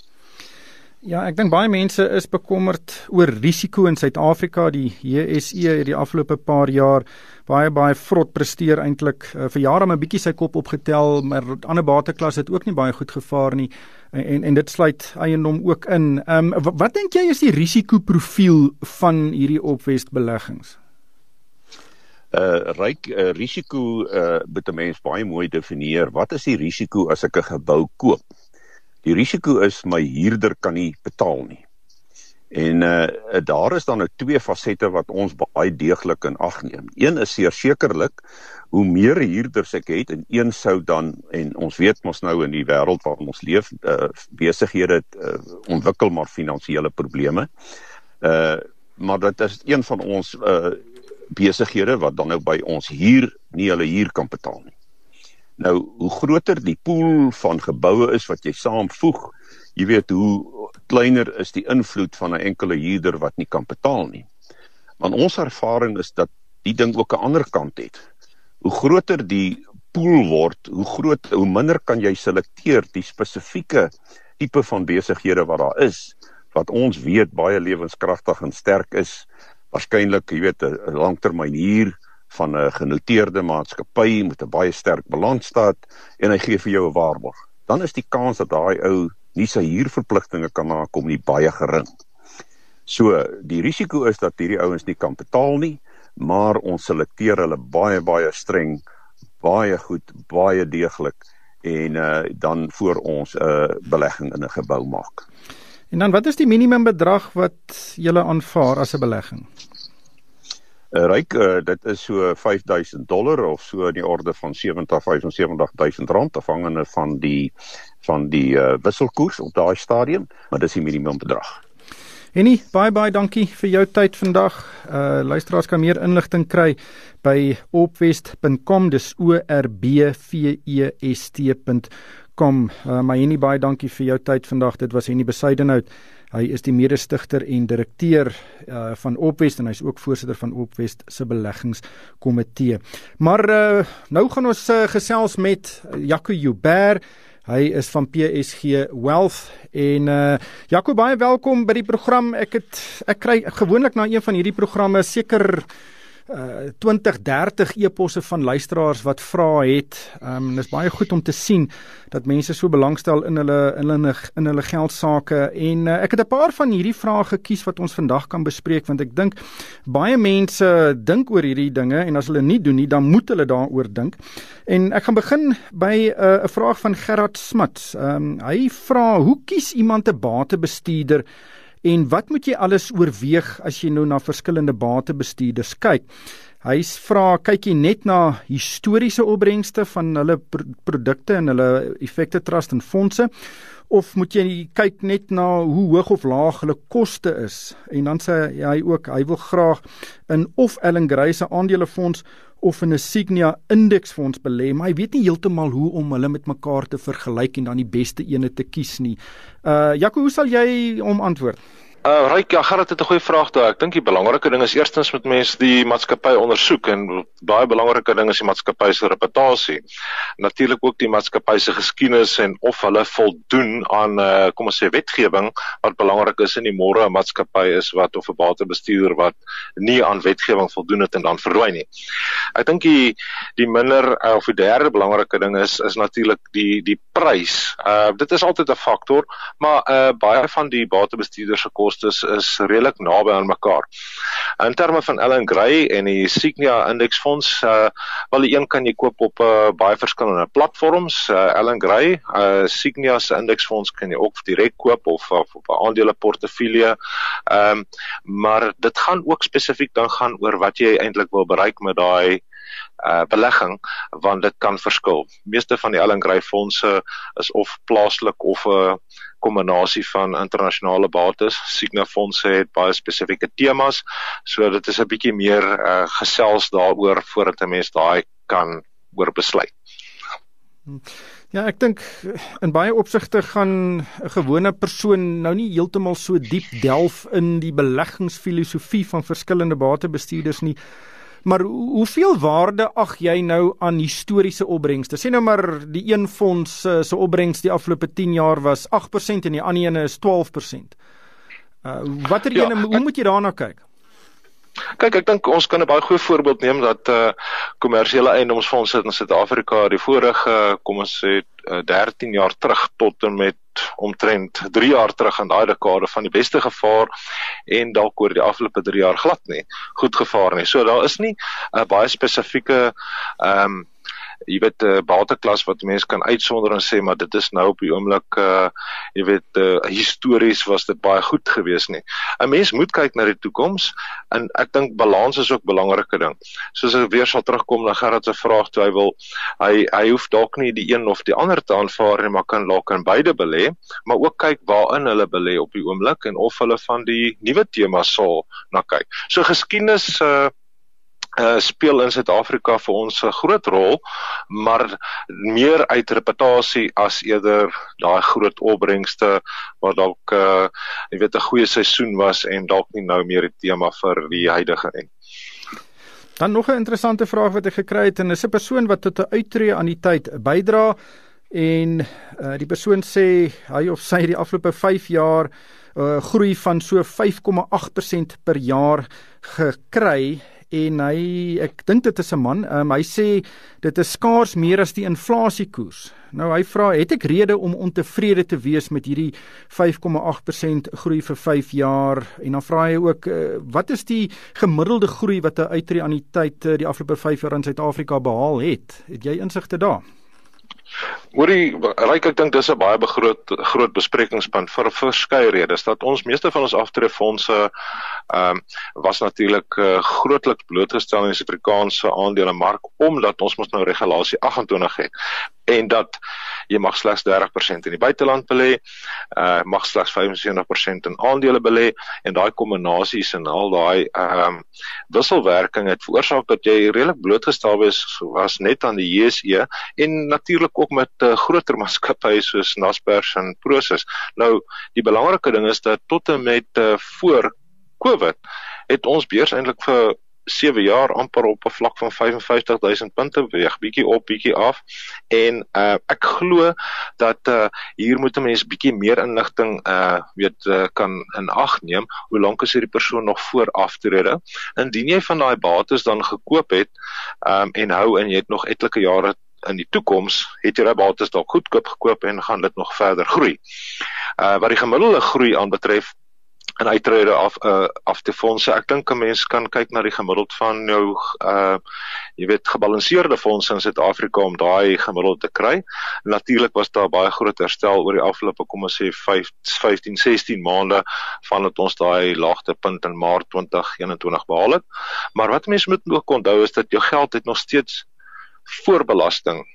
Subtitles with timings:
[1.04, 4.70] Ja, ek dink baie mense is bekommerd oor risiko in Suid-Afrika.
[4.72, 7.04] Die JSE het die afgelope paar jaar
[7.44, 9.26] baie baie vrot presteer eintlik.
[9.34, 12.72] Uh, vir jare maar 'n bietjie sy kop opgetel, maar ander bateklas het ook nie
[12.74, 13.68] baie goed gevaar nie.
[14.12, 16.22] En en, en dit sluit eiendom ook in.
[16.24, 20.78] Ehm um, wat, wat dink jy is die risikoprofiel van hierdie opwest beleggings?
[22.32, 26.10] Uh ryk uh, risiko uh moet 'n mens baie mooi definieer.
[26.10, 28.24] Wat is die risiko as ek 'n gebou koop?
[29.04, 31.62] Die risiko is my huurder kan nie betaal nie.
[32.54, 36.86] En uh daar is dan nou twee fasette wat ons baie deeglik in ag neem.
[36.94, 38.22] Een is sekerlik
[38.70, 42.54] hoe meer huurders ek het en een sou dan en ons weet mos nou in
[42.54, 45.34] die wêreld waarin ons leef, uh besighede uh,
[45.66, 47.48] ontwikkel maar finansiële probleme.
[48.20, 48.56] Uh
[48.94, 50.70] maar dit is een van ons uh
[51.28, 54.76] besighede wat dan nou by ons huur nie hulle huur kan betaal nie.
[55.56, 59.28] Nou, hoe groter die pool van geboue is wat jy saamvoeg,
[59.78, 64.06] jy weet hoe kleiner is die invloed van 'n enkele huurder wat nie kan betaal
[64.06, 64.26] nie.
[64.98, 66.30] Want ons ervaring is dat
[66.62, 68.00] die ding ook 'n ander kant het.
[68.58, 73.90] Hoe groter die pool word, hoe groot hoe minder kan jy selekteer die spesifieke
[74.38, 76.14] tipe van besighede wat daar is
[76.54, 79.26] wat ons weet baie lewenskragtig en sterk is.
[79.74, 81.98] Waarskynlik, jy weet, 'n langtermyn huur
[82.38, 85.76] van 'n genoteerde maatskappy met 'n baie sterk balansstaat
[86.18, 87.36] en hy gee vir jou 'n waarborg.
[87.66, 91.88] Dan is die kans dat daai ou nie sy huurverpligtinge kan nakom nie baie gering.
[92.84, 95.80] So, die risiko is dat hierdie ouens nie kan betaal nie,
[96.14, 98.82] maar ons selekteer hulle baie baie streng,
[99.40, 101.16] baie goed, baie deeglik
[101.64, 105.26] en uh, dan voor ons 'n uh, belegging in 'n gebou maak.
[105.88, 109.46] En dan wat is die minimum bedrag wat jy aanvaar as 'n belegging?
[110.94, 116.10] Ryk uh, dit is so 5000 dollar of so in die orde van 70 75000
[116.10, 117.52] rand afhangende van die
[118.06, 121.60] van die uh, wisselkoers op daai stadium maar dis die minimum bedrag
[122.34, 124.56] Enie baie baie dankie vir jou tyd vandag.
[124.90, 126.72] Uh luisteraars kan meer inligting kry
[127.22, 132.58] by opwest.com dis o r b v e s t.com.
[132.82, 134.80] Uh maar Enie baie dankie vir jou tyd vandag.
[134.82, 135.86] Dit was Enie Besuidenhout.
[136.34, 138.32] Hy is die mede-stigter en direkteur
[138.66, 142.80] uh, van Opwest en hy's ook voorsitter van Opwest se beleggingskomitee.
[143.22, 145.70] Maar uh, nou gaan ons uh, gesels met
[146.02, 146.98] Jaco Jouber.
[147.46, 149.44] Hy is van PSG Wealth
[149.76, 150.36] en uh
[150.72, 152.32] Jaco baie welkom by die program.
[152.34, 155.60] Ek het ek kry gewoonlik na een van hierdie programme seker
[156.32, 159.96] uh 20, 30 eposse van luisteraars wat vra het.
[160.22, 161.70] Ehm um, dis baie goed om te sien
[162.08, 166.16] dat mense so belangstel in hulle in hulle in hulle geld sake en uh, ek
[166.16, 169.34] het 'n paar van hierdie vrae gekies wat ons vandag kan bespreek want ek dink
[169.84, 173.44] baie mense dink oor hierdie dinge en as hulle nie doen nie dan moet hulle
[173.44, 174.16] daaroor dink.
[174.66, 177.94] En ek gaan begin by uh, 'n vraag van Gerard Smuts.
[177.94, 181.24] Ehm um, hy vra hoe kies iemand 'n batebestuurder
[181.84, 186.06] En wat moet jy alles oorweeg as jy nou na verskillende batebestuurders kyk?
[186.64, 191.66] Hy vra kyk jy net na historiese opbrengste van hulle pro produkte en hulle
[192.00, 193.26] effekte trust en fondse
[193.92, 197.74] of moet jy kyk net na hoe hoog of laag hulle koste is?
[197.92, 199.84] En dan sê hy ook hy wil graag
[200.32, 202.24] in of Ellen Gray se aandelefonds
[202.64, 206.46] of in 'n Signia indeksfonds belê, maar hy weet nie heeltemal hoe om hulle met
[206.46, 209.18] mekaar te vergelyk en dan die beste ene te kies nie.
[209.64, 211.58] Uh Jaco, hoe sal jy hom antwoord?
[212.04, 213.70] Uh Ryk, ja, gaan dit 'n goeie vraag daar.
[213.70, 218.14] Ek dink die belangrike ding is eerstens met mense die maatskappy ondersoek en baie belangrike
[218.14, 219.80] ding is die maatskappy se reputasie.
[220.36, 224.90] Natuurlik ook die maatskappy se geskiedenis en of hulle voldoen aan uh kom ons sê
[224.90, 225.48] wetgewing
[225.80, 229.34] wat belangrik is in die môre 'n maatskappy is wat of 'n batebestuurder wat
[229.74, 231.88] nie aan wetgewing voldoen het en dan verdwyn nie.
[232.54, 233.16] Ek dink die
[233.56, 237.74] die minder uh, of die derde belangrike ding is is natuurlik die die prys.
[237.86, 239.24] Uh dit is altyd 'n faktor,
[239.58, 243.86] maar uh baie van die batebestuurders se kostes is redelik naby aan mekaar.
[244.64, 247.88] In terme van Ellen Gray en die Signia indeksfonds, uh
[248.30, 251.28] wel die een kan jy koop op uh, baie verskillende platforms.
[251.28, 255.86] Uh, Ellen Gray, uh Signia se indeksfonds kan jy ook direk koop of op 'n
[255.86, 256.96] aandeleportefeulje.
[257.44, 257.84] Ehm um,
[258.22, 262.40] maar dit gaan ook spesifiek dan gaan oor wat jy eintlik wil bereik met daai
[263.04, 263.78] uh belegging
[264.10, 265.26] want dit kan verskil.
[265.42, 267.02] Meeste van die Ellen Gray fondse
[267.40, 268.94] is of plaaslik of 'n uh,
[269.38, 271.60] kombinasie van internasionale bates.
[271.76, 274.02] Signa fondse het baie spesifieke temas,
[274.44, 278.82] so dit is 'n bietjie meer uh, gesels daaroor voordat 'n mens daai kan
[279.14, 279.72] oor besluit.
[281.54, 282.02] Ja, ek dink
[282.60, 287.72] in baie opsigte gaan 'n gewone persoon nou nie heeltemal so diep delf in die
[287.72, 290.76] beleggingsfilosofie van verskillende batebestuurders nie.
[291.44, 295.18] Maar hoeveel waarde ag jy nou aan historiese opbrengste?
[295.20, 299.44] Sê nou maar die een fonds uh, se opbrengs die afgelope 10 jaar was 8%
[299.50, 300.96] en die ander een is 12%.
[301.84, 303.82] Uh watter ja, ene hoe moet jy daarna kyk?
[304.96, 307.32] Kyk, ek dink ons kan 'n baie goeie voorbeeld neem dat uh
[307.78, 313.36] kommersiële eiendomsfondse in Suid-Afrika die vorige kom ons sê uh, 13 jaar terug tot en
[313.36, 313.56] met
[313.96, 317.08] omtrent 3 jaar terug in daai dekade van die beste gevaar
[317.64, 319.64] en dalk oor die afgelope 3 jaar glad nie
[320.00, 320.66] goed gevaar nie.
[320.66, 322.92] So daar is nie 'n uh, baie spesifieke
[323.38, 323.93] ehm um,
[324.46, 327.68] jy weet 'n uh, bateklas wat mense kan uitsonder en sê maar dit is nou
[327.68, 328.68] op die oomblik uh
[329.14, 332.02] jy weet uh, histories was dit baie goed geweest nie.
[332.40, 333.92] 'n Mens moet kyk na die toekoms
[334.30, 336.34] en ek dink balans is ook 'n belangrike ding.
[336.72, 339.14] Soos ek weer sal terugkom na Gerard se vraag toe hy wil
[339.60, 342.68] hy hy hoef dalk nie die een of die ander te aanvaar nie, maar kan
[342.68, 343.70] dalk in beide belê,
[344.04, 347.64] maar ook kyk waarin hulle belê op die oomblik en of hulle van die nuwe
[347.70, 349.06] temas sal na kyk.
[349.28, 350.50] So geskiedenis uh
[351.40, 353.98] uh, speel in Suid-Afrika vir ons 'n groot rol,
[354.48, 354.96] maar
[355.28, 359.40] meer uit reputasie as eerder daai groot opbrengste
[359.80, 360.68] wat dalk uh,
[361.10, 364.48] jy weet 'n goeie seisoen was en dalk nie nou meer 'n tema vir die
[364.48, 365.08] huidige nie.
[366.38, 369.18] Dan nog 'n interessante vraag wat ek gekry het en dis 'n persoon wat tot
[369.18, 370.96] 'n uittreë aan die tyd bydra
[371.50, 372.00] en
[372.40, 375.50] uh, die persoon sê hy of sy die afgelope 5 jaar
[375.94, 379.06] uh, groei van so 5,8% per jaar
[379.40, 380.40] gekry
[380.74, 382.64] en hy ek dink dit is 'n man.
[382.64, 383.44] Um, hy sê
[383.80, 386.12] dit is skaars meer as die inflasiekoers.
[386.32, 389.32] Nou hy vra, het ek rede om ontevrede te wees met hierdie
[389.68, 392.26] 5,8% groei vir 5 jaar?
[392.42, 396.76] En dan vra hy ook, uh, wat is die gemiddelde groei wat 'n uitreaniteit uh,
[396.76, 399.04] die afgelope 5 jaar in Suid-Afrika behaal het?
[399.06, 400.02] Het jy insigte daar?
[401.34, 401.72] Hoorie,
[402.08, 405.82] ryk ek dink dis 'n baie groot groot besprekingspunt vir verskeie redes.
[405.88, 408.62] Dat ons meeste van ons aftreefondse ehm um,
[409.06, 414.96] was natuurlik uh, grootliks blootgestel in die Suid-Afrikaanse aandelemark omdat ons mos nou regulasie 28
[414.96, 415.12] het
[415.64, 416.18] en dat
[416.68, 418.76] jy mag slegs 30% in die buiteland belê,
[419.38, 421.90] uh mag slegs 75% in aandele belê
[422.24, 424.60] en daai kombinasies en al daai ehm um,
[425.16, 429.66] wisselwerking het veroorsaak dat jy redelik blootgestel was was net aan die JSE
[429.96, 434.06] en natuurlik ook met uh, groter maatskappye soos Naspers en Prosus.
[434.36, 434.60] Nou
[434.94, 437.54] die belangrike ding is dat tot en met uh, voor
[438.04, 438.36] COVID
[438.86, 440.14] het ons beurs eintlik vir
[440.44, 444.82] 7 jaar amper op 'n vlak van 55000 punte beweeg, bietjie op, bietjie af.
[445.28, 446.72] En uh ek glo
[447.16, 451.80] dat uh hier moet 'n mens bietjie meer inligting uh weet uh, kan in ag
[451.82, 454.40] neem hoe lank is hierdie persoon nog voor aftrede.
[454.74, 456.90] Indien jy van daai bates dan gekoop het
[457.48, 459.34] um en hou en jy het nog etlike jare
[459.68, 463.26] in die toekoms het jy daai bates dalk goedkoop gekoop en gaan dit nog verder
[463.26, 463.58] groei.
[464.42, 466.12] Uh wat die gemiddelde groei aanbetref
[466.74, 468.72] en uittrede af uh af te fondse.
[468.72, 471.14] Ek dink 'n mens kan kyk na die gemiddeld van jou
[471.44, 471.78] uh
[472.36, 475.82] jy weet gebalanseerde fondse in Suid-Afrika om daai gemiddeld te kry.
[476.24, 480.62] Natuurlik was daar baie groot herstel oor die afgelope kom ons sê 5 15 16
[480.62, 481.02] maande
[481.48, 484.84] vandat ons daai laagtepunt in Maart 2021 behaal het.
[485.34, 488.04] Maar wat mense moet ook onthou is dat jou geld het nog steeds
[488.84, 489.73] voorbelasting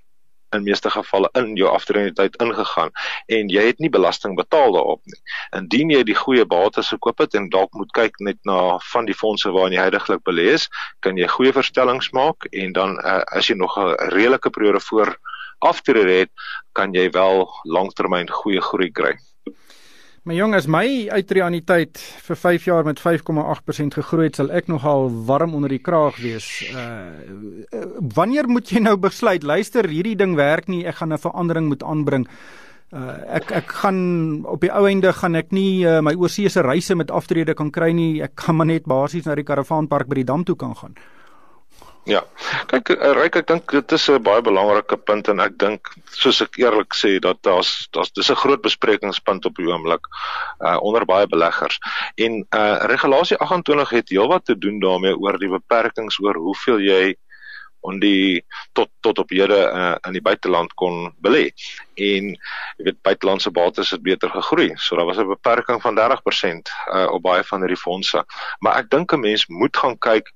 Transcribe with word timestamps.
in 0.56 0.63
meeste 0.63 0.89
gevalle 0.89 1.29
in 1.39 1.56
jou 1.58 1.70
aftredingstyd 1.70 2.38
ingegaan 2.44 2.91
en 3.27 3.50
jy 3.53 3.65
het 3.70 3.79
nie 3.79 3.91
belasting 3.94 4.36
betaal 4.38 4.74
daarop 4.74 5.01
nie. 5.06 5.20
Indien 5.58 5.94
jy 5.94 6.03
die 6.08 6.18
goeie 6.18 6.46
bates 6.46 6.91
gekoop 6.94 7.22
het 7.24 7.38
en 7.38 7.50
dalk 7.53 7.74
moet 7.77 7.91
kyk 7.98 8.20
net 8.20 8.39
na 8.50 8.77
van 8.91 9.10
die 9.10 9.18
fondse 9.18 9.51
waarin 9.56 9.77
jy 9.77 9.86
heidaglik 9.88 10.24
belê 10.27 10.50
is, 10.56 10.70
kan 11.06 11.18
jy 11.18 11.27
goeie 11.27 11.53
verstellings 11.53 12.12
maak 12.18 12.50
en 12.51 12.74
dan 12.74 12.98
uh, 13.03 13.22
as 13.36 13.50
jy 13.50 13.58
nog 13.60 13.77
'n 13.77 13.96
redelike 14.15 14.50
periode 14.50 14.79
voor 14.89 15.18
aftrede 15.60 16.20
het, 16.24 16.32
kan 16.74 16.94
jy 16.94 17.10
wel 17.12 17.50
langtermyn 17.63 18.29
goeie 18.29 18.62
groei 18.62 18.91
kry. 18.91 19.18
My 20.28 20.36
jong 20.36 20.52
as 20.58 20.66
my 20.68 21.08
uitreaniteit 21.16 22.00
vir 22.26 22.38
5 22.38 22.66
jaar 22.68 22.84
met 22.84 23.00
5,8% 23.00 23.96
gegroei 23.96 24.26
het, 24.28 24.40
sal 24.40 24.50
ek 24.52 24.68
nogal 24.68 25.08
warm 25.30 25.54
onder 25.56 25.72
die 25.72 25.80
kraag 25.80 26.18
wees. 26.20 26.48
Uh 26.76 27.78
wanneer 28.16 28.50
moet 28.52 28.72
jy 28.72 28.82
nou 28.84 28.98
besluit, 29.00 29.44
luister, 29.44 29.88
hierdie 29.88 30.18
ding 30.20 30.36
werk 30.36 30.68
nie, 30.68 30.84
ek 30.86 31.00
gaan 31.00 31.14
'n 31.14 31.24
verandering 31.24 31.68
moet 31.72 31.84
aanbring. 31.84 32.28
Uh 32.92 33.16
ek 33.40 33.52
ek 33.52 33.72
gaan 33.82 34.44
op 34.46 34.62
die 34.62 34.72
ou 34.72 34.88
einde 34.88 35.14
gaan 35.14 35.36
ek 35.36 35.52
nie 35.52 35.86
uh, 35.86 36.02
my 36.02 36.16
oorseese 36.16 36.62
reise 36.62 36.96
met 36.96 37.12
aftrede 37.12 37.54
kan 37.54 37.72
kry 37.72 37.92
nie. 37.92 38.22
Ek 38.22 38.36
gaan 38.36 38.56
maar 38.56 38.68
net 38.68 38.86
basies 38.86 39.26
na 39.26 39.36
die 39.36 39.48
karavaanpark 39.48 40.08
by 40.08 40.16
die 40.16 40.28
dam 40.28 40.44
toe 40.44 40.56
kan 40.56 40.76
gaan. 40.76 40.96
Ja. 42.10 42.24
Kyk, 42.72 42.89
eh, 42.96 43.12
Ryk, 43.13 43.36
ek 43.44 43.48
dink 43.51 43.72
dit 43.72 43.92
is 43.94 44.10
'n 44.10 44.24
baie 44.25 44.42
belangrike 44.42 44.98
punt 44.98 45.28
en 45.30 45.39
ek 45.39 45.58
dink 45.62 45.92
soos 46.10 46.42
ek 46.42 46.58
eerlik 46.58 46.96
sê 46.98 47.20
dat 47.22 47.38
daar's 47.44 47.88
daar's 47.94 48.12
dis 48.12 48.32
'n 48.32 48.42
groot 48.44 48.62
besprekingspunt 48.62 49.46
op 49.46 49.56
die 49.56 49.68
oomblik 49.70 50.01
uh 50.66 50.78
onder 50.82 51.06
baie 51.06 51.28
beleggers. 51.28 51.80
En 52.18 52.46
uh 52.50 52.78
regulasie 52.89 53.38
28 53.38 53.89
het 53.89 54.10
heelwat 54.10 54.46
te 54.46 54.58
doen 54.58 54.80
daarmee 54.80 55.18
oor 55.18 55.38
die 55.38 55.54
beperkings 55.54 56.20
oor 56.20 56.36
hoeveel 56.36 56.80
jy 56.80 57.16
on 57.82 58.00
die 58.00 58.44
tot 58.74 58.89
tot 59.00 59.20
op 59.20 59.30
hede 59.30 59.60
uh, 59.72 59.96
in 60.08 60.13
die 60.18 60.22
buiteland 60.22 60.74
kon 60.74 61.13
belê. 61.24 61.50
En 61.96 62.34
jy 62.34 62.88
weet 62.88 63.01
buitelandse 63.01 63.51
bates 63.51 63.92
het 63.92 64.01
beter 64.04 64.30
gegroei. 64.30 64.74
So 64.75 64.96
daar 64.96 65.06
was 65.06 65.18
'n 65.18 65.28
beperking 65.28 65.82
van 65.82 65.96
30% 65.96 66.72
uh 66.92 67.08
op 67.12 67.22
baie 67.22 67.44
van 67.44 67.60
hierdie 67.60 67.84
fondse. 67.84 68.25
Maar 68.60 68.78
ek 68.78 68.89
dink 68.89 69.13
'n 69.13 69.20
mens 69.20 69.48
moet 69.48 69.78
gaan 69.78 69.98
kyk 69.98 70.32